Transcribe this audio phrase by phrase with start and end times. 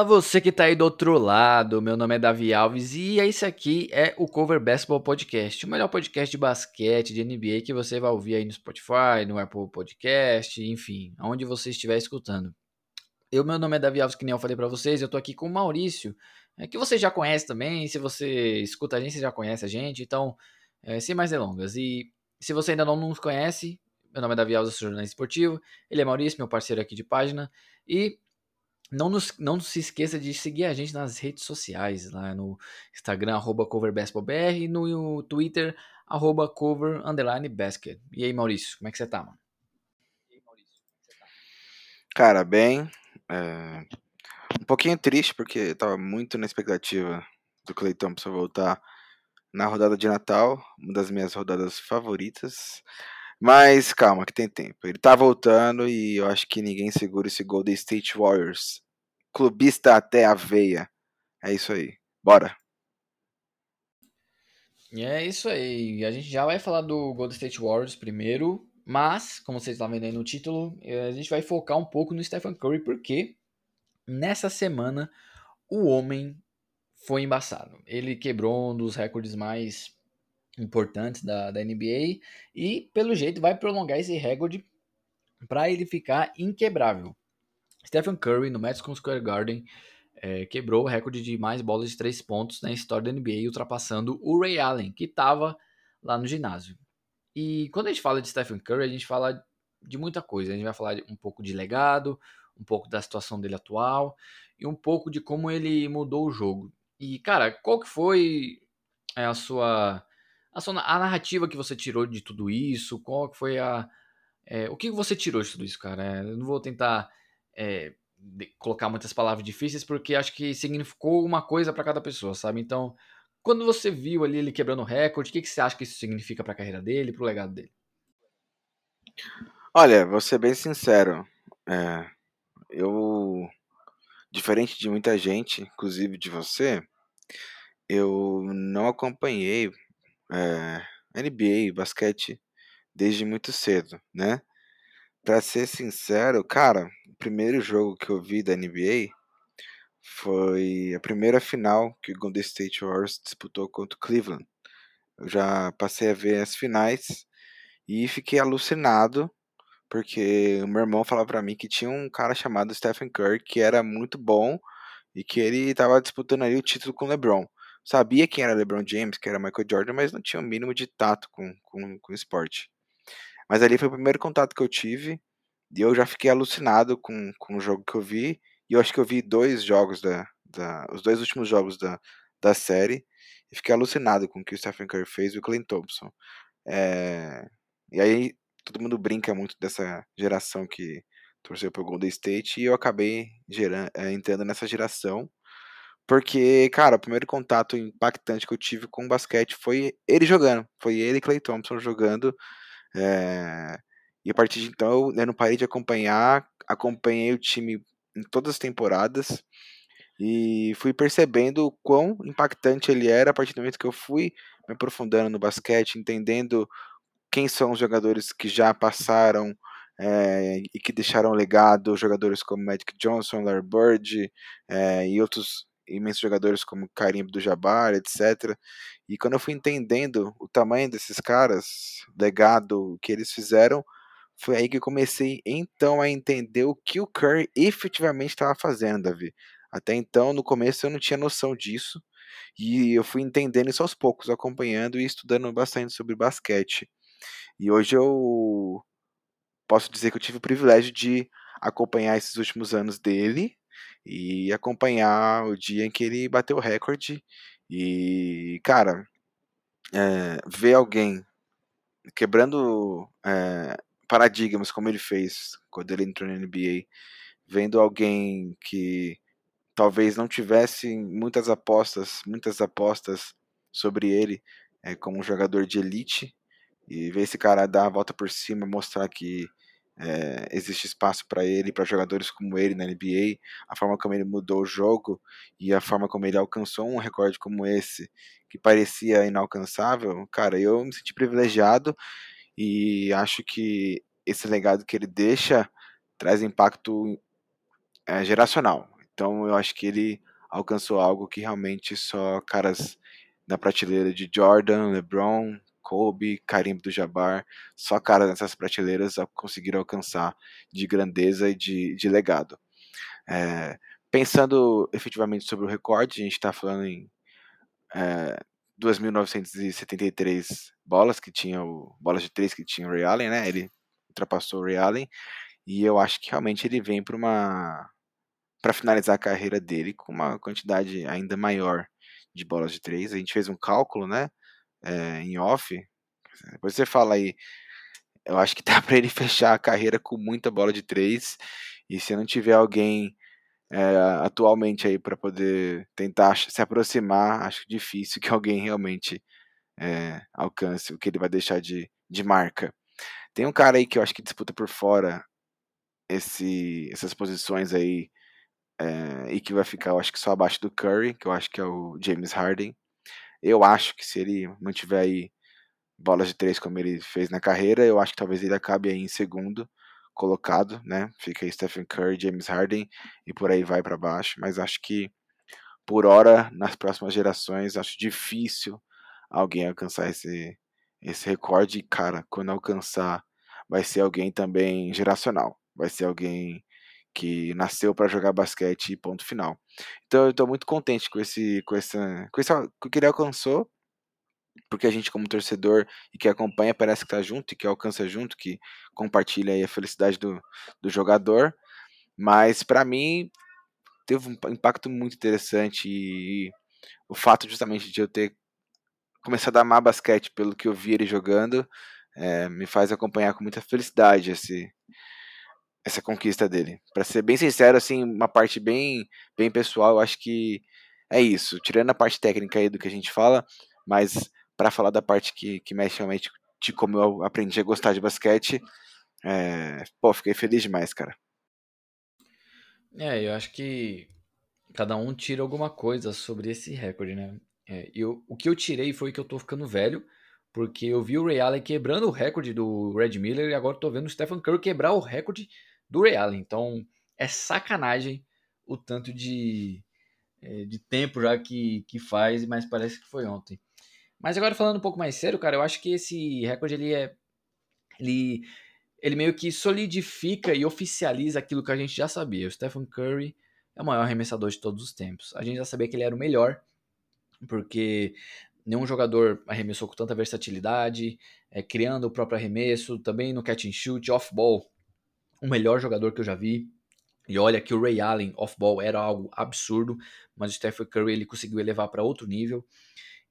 [0.00, 1.82] Olá, você que tá aí do outro lado.
[1.82, 5.88] Meu nome é Davi Alves e esse aqui é o Cover Basketball Podcast, o melhor
[5.88, 10.58] podcast de basquete de NBA que você vai ouvir aí no Spotify, no Apple Podcast,
[10.64, 12.50] enfim, aonde você estiver escutando.
[13.30, 15.34] Eu, meu nome é Davi Alves, que nem eu falei para vocês, eu tô aqui
[15.34, 16.16] com o Maurício,
[16.56, 19.68] é, que você já conhece também, se você escuta a gente, você já conhece a
[19.68, 20.34] gente, então,
[20.82, 21.76] é, sem mais delongas.
[21.76, 23.78] E se você ainda não nos conhece,
[24.14, 26.94] meu nome é Davi Alves, eu sou jornalista esportivo, ele é Maurício, meu parceiro aqui
[26.94, 27.50] de página,
[27.86, 28.18] e
[28.90, 32.58] não, nos, não se esqueça de seguir a gente nas redes sociais, lá no
[32.94, 35.76] Instagram, arroba coverbasketballbr, e no Twitter,
[36.06, 38.00] arroba cover, underline, basket.
[38.12, 39.38] E aí, Maurício, como é que você tá, mano?
[42.14, 42.90] Cara, bem,
[43.30, 43.86] é...
[44.60, 47.24] um pouquinho triste, porque eu tava muito na expectativa
[47.64, 48.82] do Clay Thompson voltar
[49.52, 52.82] na rodada de Natal, uma das minhas rodadas favoritas.
[53.40, 54.76] Mas calma, que tem tempo.
[54.84, 58.82] Ele tá voltando e eu acho que ninguém segura esse Golden State Warriors.
[59.32, 60.88] Clubista até a veia.
[61.42, 61.94] É isso aí.
[62.22, 62.56] Bora.
[64.92, 66.04] É isso aí.
[66.04, 70.04] A gente já vai falar do Golden State Warriors primeiro, mas, como vocês estão vendo
[70.04, 73.36] aí no título, eh, a gente vai focar um pouco no Stephen Curry, porque
[74.06, 75.10] nessa semana
[75.68, 76.36] o homem
[77.06, 77.78] foi embaçado.
[77.86, 79.96] Ele quebrou um dos recordes mais
[80.58, 82.20] importantes da, da NBA
[82.54, 84.66] e, pelo jeito, vai prolongar esse recorde
[85.48, 87.16] para ele ficar inquebrável.
[87.86, 89.64] Stephen Curry, no Madison Square Garden,
[90.16, 94.18] é, quebrou o recorde de mais bolas de três pontos na história da NBA, ultrapassando
[94.22, 95.56] o Ray Allen, que estava
[96.02, 96.76] lá no ginásio.
[97.34, 99.42] E quando a gente fala de Stephen Curry, a gente fala
[99.80, 100.52] de muita coisa.
[100.52, 102.20] A gente vai falar um pouco de legado,
[102.58, 104.16] um pouco da situação dele atual
[104.58, 106.72] e um pouco de como ele mudou o jogo.
[106.98, 108.60] E, cara, qual que foi
[109.16, 110.04] é, a sua
[110.52, 113.00] a, sua, a narrativa que você tirou de tudo isso?
[113.00, 113.88] Qual foi a.
[114.44, 116.22] É, o que você tirou de tudo isso, cara?
[116.22, 117.08] Eu não vou tentar
[117.60, 117.92] é,
[118.58, 122.58] colocar muitas palavras difíceis, porque acho que significou uma coisa para cada pessoa, sabe?
[122.58, 122.96] Então,
[123.42, 125.98] quando você viu ali ele quebrando o recorde, o que, que você acha que isso
[125.98, 127.70] significa para a carreira dele, para o legado dele?
[129.74, 131.26] Olha, vou ser bem sincero.
[131.68, 132.10] É,
[132.70, 133.46] eu,
[134.32, 136.82] diferente de muita gente, inclusive de você,
[137.86, 139.70] eu não acompanhei
[140.32, 140.82] é,
[141.14, 142.40] NBA, basquete,
[142.94, 144.40] desde muito cedo, né?
[145.24, 149.08] Pra ser sincero, cara, o primeiro jogo que eu vi da NBA
[150.02, 154.46] foi a primeira final que o Golden State Warriors disputou contra o Cleveland.
[155.18, 157.26] Eu já passei a ver as finais
[157.88, 159.30] e fiquei alucinado
[159.90, 163.60] porque o meu irmão falava para mim que tinha um cara chamado Stephen Curry que
[163.60, 164.58] era muito bom
[165.14, 167.46] e que ele estava disputando ali o título com o LeBron
[167.84, 170.86] sabia quem era LeBron James, que era Michael Jordan, mas não tinha o mínimo de
[170.86, 172.69] tato com, com, com o esporte.
[173.50, 175.20] Mas ali foi o primeiro contato que eu tive
[175.76, 178.40] e eu já fiquei alucinado com, com o jogo que eu vi.
[178.68, 182.00] E eu acho que eu vi dois jogos da, da os dois últimos jogos da,
[182.40, 183.04] da série
[183.52, 186.10] e fiquei alucinado com o que o Stephen Curry fez e o Clay Thompson.
[186.68, 187.44] É,
[187.92, 188.34] e aí
[188.64, 191.02] todo mundo brinca muito dessa geração que
[191.42, 195.28] torceu pro Golden State e eu acabei gerando, é, entrando nessa geração
[196.10, 200.66] porque, cara, o primeiro contato impactante que eu tive com o basquete foi ele jogando.
[200.82, 202.34] Foi ele e Clay Thompson jogando.
[202.96, 203.76] É...
[204.24, 206.46] E a partir de então eu não parei de acompanhar.
[206.68, 207.82] Acompanhei o time
[208.16, 209.42] em todas as temporadas.
[210.20, 214.32] E fui percebendo o quão impactante ele era a partir do momento que eu fui
[214.68, 216.68] me aprofundando no basquete, entendendo
[217.32, 219.54] quem são os jogadores que já passaram
[219.98, 224.32] é, e que deixaram legado, jogadores como Magic Johnson, Larry Bird
[224.68, 228.56] é, e outros imensos jogadores como Karim do Jabbar, etc.
[229.08, 233.84] E quando eu fui entendendo o tamanho desses caras, legado que eles fizeram,
[234.36, 239.02] foi aí que eu comecei então a entender o que o Curry efetivamente estava fazendo,
[239.02, 239.34] Davi.
[239.70, 242.02] Até então, no começo, eu não tinha noção disso.
[242.58, 246.88] E eu fui entendendo isso aos poucos, acompanhando e estudando bastante sobre basquete.
[247.58, 248.82] E hoje eu
[249.68, 251.28] posso dizer que eu tive o privilégio de
[251.60, 253.56] acompanhar esses últimos anos dele
[254.04, 257.22] e acompanhar o dia em que ele bateu o recorde.
[257.68, 259.06] E, cara,
[259.94, 261.24] é, ver alguém
[262.14, 263.76] quebrando é,
[264.08, 266.84] paradigmas como ele fez quando ele entrou na NBA,
[267.46, 269.18] vendo alguém que
[269.74, 273.34] talvez não tivesse muitas apostas, muitas apostas
[273.72, 274.42] sobre ele
[274.82, 276.34] é, como um jogador de elite
[276.88, 279.46] e ver esse cara dar a volta por cima, mostrar que
[280.00, 283.38] é, existe espaço para ele, para jogadores como ele na NBA,
[283.68, 285.20] a forma como ele mudou o jogo
[285.58, 288.10] e a forma como ele alcançou um recorde como esse,
[288.48, 291.94] que parecia inalcançável, cara, eu me senti privilegiado
[292.56, 295.68] e acho que esse legado que ele deixa
[296.18, 297.20] traz impacto
[298.06, 298.88] é, geracional.
[299.12, 300.20] Então eu acho que ele
[300.50, 302.98] alcançou algo que realmente só caras
[303.46, 307.44] na prateleira de Jordan, LeBron, Kobe, Karim do Jabbar,
[307.76, 310.34] só caras nessas prateleiras conseguiram alcançar
[310.72, 312.58] de grandeza e de, de legado.
[313.28, 313.78] É,
[314.10, 317.10] pensando efetivamente sobre o recorde, a gente está falando em
[317.94, 318.38] é,
[318.80, 323.48] 2.973 bolas que tinha o bolas de três que tinha o Ray Allen, né?
[323.48, 323.70] Ele
[324.08, 325.08] ultrapassou o Ray Allen
[325.66, 327.88] e eu acho que realmente ele vem para uma
[328.62, 331.86] para finalizar a carreira dele com uma quantidade ainda maior
[332.34, 333.12] de bolas de três.
[333.12, 334.28] A gente fez um cálculo, né?
[334.82, 335.74] É, em off.
[336.52, 337.34] Depois você fala aí.
[338.26, 341.36] Eu acho que dá para ele fechar a carreira com muita bola de três.
[341.88, 343.16] E se não tiver alguém
[343.72, 349.22] é, atualmente aí para poder tentar se aproximar, acho difícil que alguém realmente
[349.80, 352.72] é, alcance o que ele vai deixar de, de marca.
[353.34, 355.24] Tem um cara aí que eu acho que disputa por fora
[356.08, 358.10] esse, essas posições aí
[358.80, 361.50] é, e que vai ficar, eu acho que só abaixo do Curry, que eu acho
[361.50, 362.74] que é o James Harden.
[363.42, 365.30] Eu acho que se ele mantiver aí
[365.98, 368.98] bolas de três como ele fez na carreira, eu acho que talvez ele acabe aí
[368.98, 369.68] em segundo
[370.14, 371.10] colocado, né?
[371.20, 372.88] Fica aí Stephen Curry, James Harden
[373.26, 375.10] e por aí vai para baixo, mas acho que
[375.86, 378.80] por hora nas próximas gerações acho difícil
[379.30, 380.58] alguém alcançar esse
[381.02, 383.24] esse recorde, cara, quando alcançar
[383.68, 386.64] vai ser alguém também geracional, vai ser alguém
[387.14, 389.58] que nasceu para jogar basquete e ponto final.
[390.06, 393.68] Então eu estou muito contente com esse, com essa, com esse com que ele alcançou,
[394.68, 398.08] porque a gente como torcedor e que acompanha parece que está junto e que alcança
[398.08, 398.58] junto, que
[398.94, 400.40] compartilha a felicidade do,
[400.80, 401.54] do jogador.
[402.16, 403.30] Mas para mim
[404.06, 406.50] teve um impacto muito interessante e
[407.08, 408.36] o fato justamente de eu ter
[409.22, 411.68] começado a amar basquete pelo que eu vi ele jogando
[412.16, 414.72] é, me faz acompanhar com muita felicidade esse
[415.84, 416.80] essa conquista dele.
[416.92, 420.62] Para ser bem sincero, assim, uma parte bem, bem pessoal, eu acho que
[421.10, 421.58] é isso.
[421.60, 423.44] Tirando a parte técnica aí do que a gente fala,
[423.86, 426.30] mas para falar da parte que, que mexe realmente
[426.62, 428.60] de como eu aprendi a gostar de basquete,
[429.24, 431.16] é, pô, fiquei feliz demais, cara.
[432.98, 434.08] É, eu acho que
[434.74, 437.38] cada um tira alguma coisa sobre esse recorde, né?
[437.68, 440.04] É, eu, o que eu tirei foi que eu tô ficando velho,
[440.52, 443.90] porque eu vi o Ray Allen quebrando o recorde do Red Miller e agora tô
[443.90, 445.48] vendo o Stephen Curry quebrar o recorde
[445.90, 446.40] do Ray Allen.
[446.40, 446.86] Então
[447.18, 448.24] é sacanagem
[448.66, 449.82] o tanto de,
[450.40, 453.60] é, de tempo já que, que faz, mas parece que foi ontem.
[454.18, 457.14] Mas agora falando um pouco mais sério, cara, eu acho que esse recorde ele é.
[457.98, 458.42] Ele,
[459.02, 462.46] ele meio que solidifica e oficializa aquilo que a gente já sabia.
[462.46, 463.36] O Stephen Curry
[463.76, 465.34] é o maior arremessador de todos os tempos.
[465.36, 466.62] A gente já sabia que ele era o melhor,
[467.48, 468.14] porque
[468.64, 471.18] nenhum jogador arremessou com tanta versatilidade,
[471.50, 474.70] é, criando o próprio arremesso, também no catch and shoot, off-ball
[475.40, 476.68] o melhor jogador que eu já vi.
[477.28, 479.96] E olha que o Ray Allen off-ball era algo absurdo,
[480.36, 482.64] mas o Stephen Curry ele conseguiu elevar para outro nível.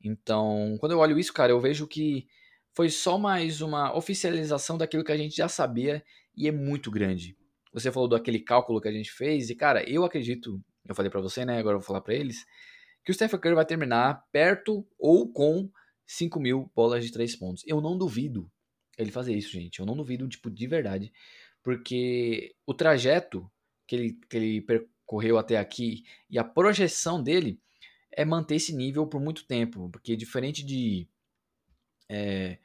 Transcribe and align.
Então, 0.02 0.78
quando 0.80 0.94
eu 0.94 1.00
olho 1.00 1.20
isso, 1.20 1.34
cara, 1.34 1.52
eu 1.52 1.60
vejo 1.60 1.86
que 1.86 2.28
foi 2.74 2.90
só 2.90 3.18
mais 3.18 3.62
uma 3.62 3.96
oficialização 3.96 4.78
daquilo 4.78 5.04
que 5.04 5.12
a 5.12 5.18
gente 5.18 5.36
já 5.36 5.50
sabia 5.50 6.04
e 6.36 6.48
é 6.48 6.52
muito 6.52 6.90
grande. 6.90 7.36
Você 7.74 7.92
falou 7.92 8.08
daquele 8.08 8.40
cálculo 8.40 8.80
que 8.80 8.88
a 8.88 8.92
gente 8.92 9.12
fez 9.12 9.50
e, 9.50 9.56
cara, 9.56 9.88
eu 9.88 10.06
acredito, 10.06 10.62
eu 10.88 10.96
falei 10.96 11.12
para 11.12 11.20
você, 11.20 11.44
né, 11.44 11.60
agora 11.60 11.76
eu 11.76 11.80
vou 11.80 11.88
falar 11.88 12.02
para 12.02 12.16
eles, 12.16 12.46
que 13.04 13.12
o 13.12 13.14
Stephen 13.14 13.40
Curry 13.40 13.56
vai 13.56 13.66
terminar 13.66 14.24
perto 14.32 14.88
ou 14.98 15.32
com 15.32 15.70
5 16.08 16.40
mil 16.40 16.72
bolas 16.74 17.04
de 17.04 17.12
3 17.12 17.36
pontos. 17.36 17.64
Eu 17.68 17.82
não 17.82 17.98
duvido 17.98 18.50
ele 18.98 19.12
fazer 19.12 19.36
isso, 19.36 19.52
gente. 19.52 19.80
Eu 19.80 19.86
não 19.86 19.96
duvido, 19.96 20.28
tipo, 20.28 20.50
de 20.50 20.68
verdade 20.68 21.12
porque 21.64 22.56
o 22.66 22.74
trajeto 22.74 23.50
que 23.86 23.96
ele, 23.96 24.20
que 24.30 24.38
ele 24.38 24.62
percorreu 24.62 25.38
até 25.38 25.58
aqui 25.58 26.04
e 26.30 26.38
a 26.38 26.44
projeção 26.44 27.22
dele 27.22 27.60
é 28.12 28.26
manter 28.26 28.56
esse 28.56 28.76
nível 28.76 29.08
por 29.08 29.22
muito 29.22 29.46
tempo, 29.46 29.90
porque 29.90 30.16
diferente 30.16 30.64
de, 30.64 31.08
é, 32.08 32.58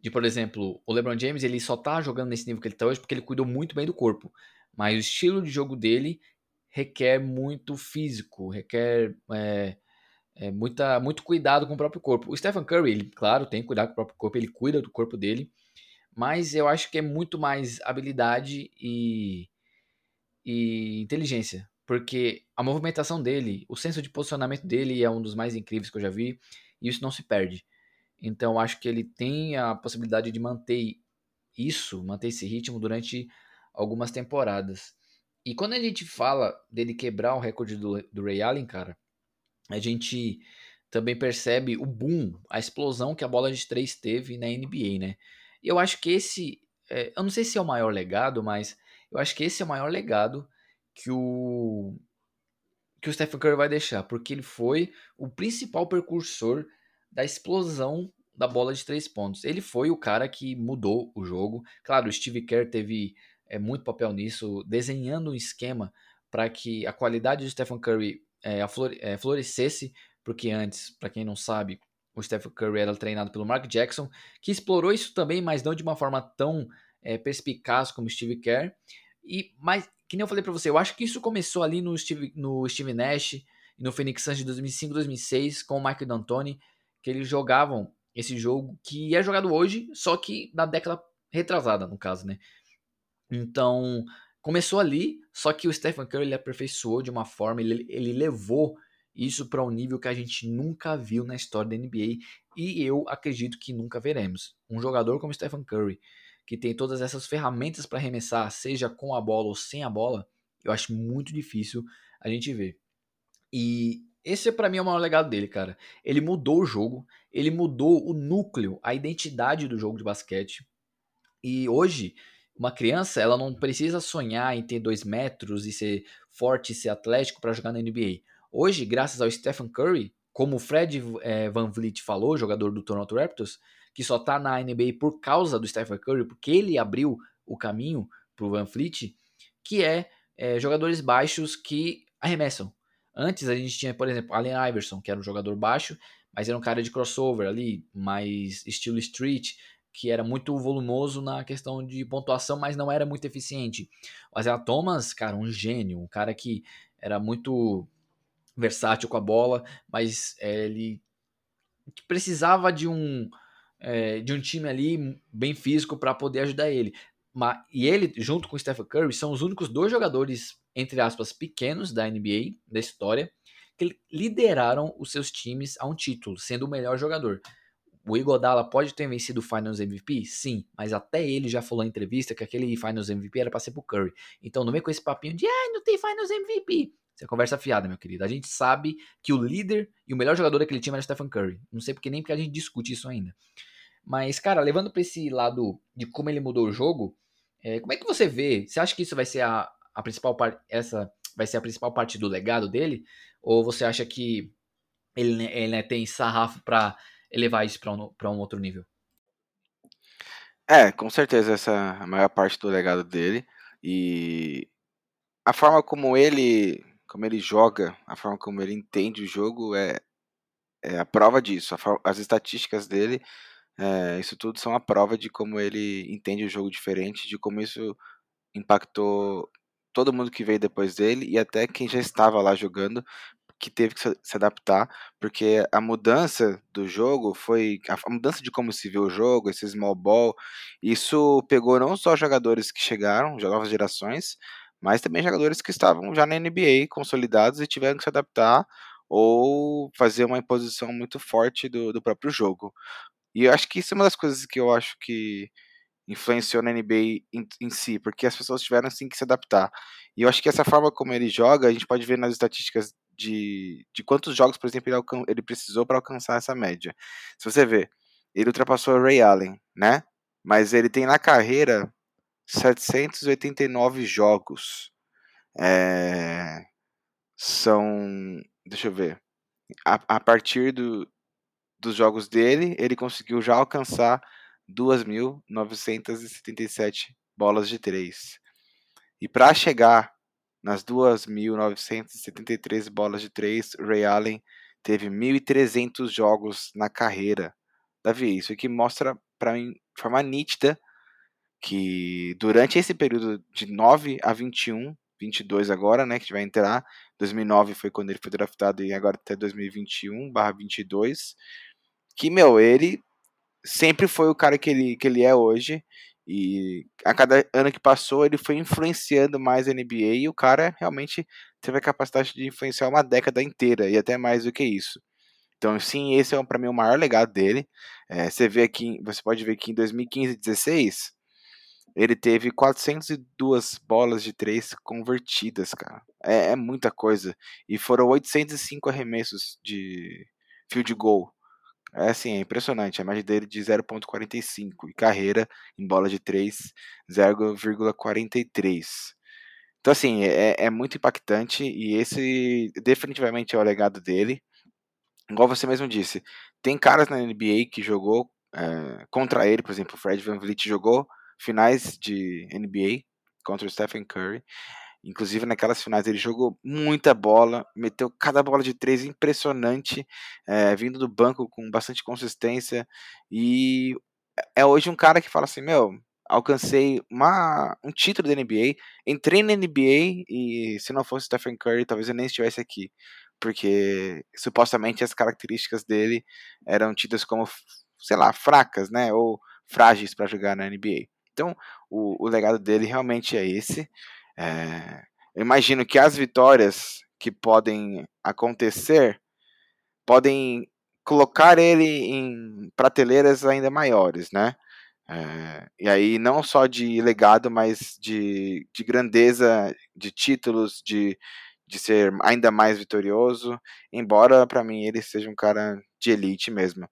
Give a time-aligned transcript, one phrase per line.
[0.00, 2.86] de por exemplo, o LeBron James, ele só tá jogando nesse nível que ele tá
[2.86, 4.32] hoje porque ele cuidou muito bem do corpo,
[4.76, 6.20] mas o estilo de jogo dele
[6.70, 9.76] requer muito físico, requer é,
[10.36, 12.30] é, muita, muito cuidado com o próprio corpo.
[12.30, 14.90] O Stephen Curry, ele, claro, tem que cuidar com o próprio corpo, ele cuida do
[14.90, 15.50] corpo dele,
[16.18, 19.48] mas eu acho que é muito mais habilidade e,
[20.44, 21.70] e inteligência.
[21.86, 25.96] Porque a movimentação dele, o senso de posicionamento dele é um dos mais incríveis que
[25.96, 26.40] eu já vi,
[26.82, 27.64] e isso não se perde.
[28.20, 30.96] Então acho que ele tem a possibilidade de manter
[31.56, 33.28] isso, manter esse ritmo durante
[33.72, 34.96] algumas temporadas.
[35.46, 38.98] E quando a gente fala dele quebrar o recorde do, do Ray Allen, cara,
[39.70, 40.40] a gente
[40.90, 45.16] também percebe o boom, a explosão que a bola de três teve na NBA, né?
[45.62, 46.60] Eu acho que esse.
[46.90, 48.76] É, eu não sei se é o maior legado, mas
[49.10, 50.48] eu acho que esse é o maior legado
[50.94, 51.96] que o.
[53.00, 56.64] que o Stephen Curry vai deixar, porque ele foi o principal precursor
[57.10, 59.44] da explosão da bola de três pontos.
[59.44, 61.62] Ele foi o cara que mudou o jogo.
[61.82, 63.14] Claro, o Steve Kerr teve
[63.48, 65.92] é, muito papel nisso, desenhando um esquema
[66.30, 68.60] para que a qualidade do Stephen Curry é,
[69.00, 71.80] é, florescesse, porque antes, para quem não sabe,
[72.18, 74.08] o Stephen Curry era treinado pelo Mark Jackson,
[74.40, 76.68] que explorou isso também, mas não de uma forma tão
[77.02, 78.72] é, perspicaz como Steve Kerr.
[79.24, 81.96] E, mas que nem eu falei para você, eu acho que isso começou ali no
[81.96, 83.44] Steve, no Steve Nash e
[83.78, 86.58] no Phoenix Suns de 2005, 2006 com o Mike D'Antoni,
[87.02, 91.98] que eles jogavam esse jogo que é jogado hoje, só que na década retrasada, no
[91.98, 92.38] caso, né?
[93.30, 94.04] Então,
[94.40, 98.76] começou ali, só que o Stephen Curry ele aperfeiçoou de uma forma, ele, ele levou
[99.18, 102.18] isso para um nível que a gente nunca viu na história da NBA
[102.56, 104.54] e eu acredito que nunca veremos.
[104.70, 106.00] Um jogador como Stephen Curry,
[106.46, 110.28] que tem todas essas ferramentas para arremessar, seja com a bola ou sem a bola,
[110.64, 111.82] eu acho muito difícil
[112.20, 112.78] a gente ver.
[113.52, 115.76] E esse para mim é o maior legado dele, cara.
[116.04, 120.64] Ele mudou o jogo, ele mudou o núcleo, a identidade do jogo de basquete.
[121.42, 122.14] E hoje,
[122.56, 126.88] uma criança, ela não precisa sonhar em ter dois metros e ser forte e ser
[126.88, 128.20] atlético para jogar na NBA.
[128.50, 133.14] Hoje, graças ao Stephen Curry, como o Fred é, Van Vliet falou, jogador do Toronto
[133.14, 133.58] Raptors,
[133.92, 138.08] que só tá na NBA por causa do Stephen Curry, porque ele abriu o caminho
[138.34, 139.14] pro Van Vliet,
[139.62, 142.72] que é, é jogadores baixos que arremessam.
[143.14, 145.98] Antes a gente tinha, por exemplo, Allen Iverson, que era um jogador baixo,
[146.32, 149.56] mas era um cara de crossover ali, mais estilo street,
[149.92, 153.90] que era muito volumoso na questão de pontuação, mas não era muito eficiente.
[154.34, 156.62] O Isaiah Thomas, cara, um gênio, um cara que
[157.00, 157.88] era muito
[158.58, 161.00] versátil com a bola, mas é, ele
[162.06, 163.30] precisava de um
[163.80, 166.92] é, de um time ali bem físico para poder ajudar ele.
[167.32, 171.32] Mas, e ele, junto com o Stephen Curry, são os únicos dois jogadores, entre aspas,
[171.32, 173.30] pequenos da NBA, da história,
[173.76, 177.40] que lideraram os seus times a um título, sendo o melhor jogador.
[178.04, 180.24] O Igodala pode ter vencido o Finals MVP?
[180.24, 183.70] Sim, mas até ele já falou em entrevista que aquele Finals MVP era para ser
[183.70, 184.12] pro Curry.
[184.42, 186.92] Então não vem com esse papinho de, ah, não tem Finals MVP.
[187.18, 188.22] Isso é conversa fiada, meu querido.
[188.22, 191.60] A gente sabe que o líder e o melhor jogador daquele time era Stephen Curry.
[191.72, 193.34] Não sei porque nem porque a gente discute isso ainda.
[194.04, 197.16] Mas, cara, levando para esse lado de como ele mudou o jogo,
[197.60, 198.64] é, como é que você vê?
[198.68, 201.92] Você acha que isso vai ser a, a principal parte, essa vai ser a principal
[201.92, 203.02] parte do legado dele?
[203.42, 204.52] Ou você acha que
[205.16, 206.96] ele, ele né, tem sarrafo para
[207.32, 208.84] elevar isso para um, um outro nível?
[210.68, 213.44] É, com certeza essa é a maior parte do legado dele.
[213.82, 214.68] E
[215.44, 219.98] a forma como ele, como ele joga, a forma como ele entende o jogo é,
[220.82, 221.74] é a prova disso.
[221.74, 223.20] A, as estatísticas dele,
[223.78, 227.60] é, isso tudo são a prova de como ele entende o jogo diferente, de como
[227.60, 227.96] isso
[228.54, 229.50] impactou
[229.92, 233.04] todo mundo que veio depois dele e até quem já estava lá jogando,
[233.58, 234.88] que teve que se adaptar,
[235.20, 237.80] porque a mudança do jogo foi.
[237.88, 240.34] A mudança de como se vê o jogo, esse small ball,
[240.82, 244.36] isso pegou não só jogadores que chegaram, de novas gerações,
[244.80, 248.66] mas também jogadores que estavam já na NBA consolidados e tiveram que se adaptar
[249.08, 252.72] ou fazer uma imposição muito forte do, do próprio jogo.
[253.34, 255.50] E eu acho que isso é uma das coisas que eu acho que
[256.08, 259.70] influenciou na NBA em, em, si, porque as pessoas tiveram sim que se adaptar.
[260.16, 262.94] E eu acho que essa forma como ele joga, a gente pode ver nas estatísticas
[263.16, 266.94] de, de quantos jogos, por exemplo, ele, ele precisou para alcançar essa média.
[267.38, 267.90] Se você ver,
[268.34, 270.02] ele ultrapassou o Ray Allen, né?
[270.42, 271.92] Mas ele tem na carreira
[272.48, 274.90] 789 jogos.
[275.58, 276.64] É,
[277.36, 278.40] são.
[278.66, 279.20] Deixa eu ver.
[279.86, 281.06] A, a partir do,
[281.78, 284.22] dos jogos dele, ele conseguiu já alcançar
[284.68, 288.40] 2.977 bolas de três.
[289.20, 290.10] E para chegar
[290.62, 294.42] nas 2.973 bolas de três, Ray Allen
[294.82, 297.54] teve 1.300 jogos na carreira.
[298.02, 300.80] Davi, isso aqui mostra para mim de forma nítida
[301.60, 306.84] que durante esse período de 9 a 21, 22 agora, né, que vai entrar,
[307.18, 311.34] 2009 foi quando ele foi draftado e agora até 2021/22,
[312.16, 313.00] que meu, ele
[313.64, 315.82] sempre foi o cara que ele, que ele é hoje
[316.26, 320.74] e a cada ano que passou, ele foi influenciando mais a NBA e o cara
[320.78, 321.26] realmente
[321.60, 325.00] teve a capacidade de influenciar uma década inteira e até mais do que isso.
[325.56, 327.68] Então, sim, esse é para mim o maior legado dele.
[328.10, 331.17] É, você vê aqui, você pode ver que em 2015 e 2016
[331.98, 336.00] ele teve 402 bolas de três convertidas, cara.
[336.24, 337.36] É, é muita coisa.
[337.68, 340.24] E foram 805 arremessos de
[340.70, 341.34] field goal.
[341.94, 343.02] É assim, é impressionante.
[343.02, 346.72] A média dele de 0,45 e carreira em bola de 3,
[347.10, 348.86] 0,43.
[349.80, 354.40] Então, assim, é, é muito impactante e esse definitivamente é o legado dele.
[355.30, 356.22] Igual você mesmo disse,
[356.62, 360.68] tem caras na NBA que jogou é, contra ele, por exemplo, o Fred Van Vliet
[360.68, 363.02] jogou finais de NBA
[363.44, 364.42] contra o Stephen Curry.
[365.04, 370.06] Inclusive naquelas finais ele jogou muita bola, meteu cada bola de três impressionante,
[370.46, 372.86] é, vindo do banco com bastante consistência.
[373.30, 373.94] E
[374.56, 375.92] é hoje um cara que fala assim: Meu,
[376.28, 378.74] alcancei uma, um título da NBA,
[379.06, 382.90] entrei na NBA e se não fosse Stephen Curry, talvez eu nem estivesse aqui,
[383.40, 386.24] porque supostamente as características dele
[386.66, 387.48] eram tidas como,
[387.98, 391.06] sei lá, fracas, né, ou frágeis para jogar na NBA.
[391.38, 391.56] Então,
[391.88, 393.88] o, o, legado dele realmente é esse.
[394.36, 395.04] É,
[395.36, 399.20] eu imagino que as vitórias que podem acontecer
[400.04, 400.68] podem
[401.04, 404.56] colocar ele em prateleiras ainda maiores, né?
[405.08, 411.16] É, e aí não só de legado, mas de, de grandeza, de títulos, de,
[411.68, 413.60] de ser ainda mais vitorioso,
[413.92, 416.88] embora para mim ele seja um cara de elite mesmo.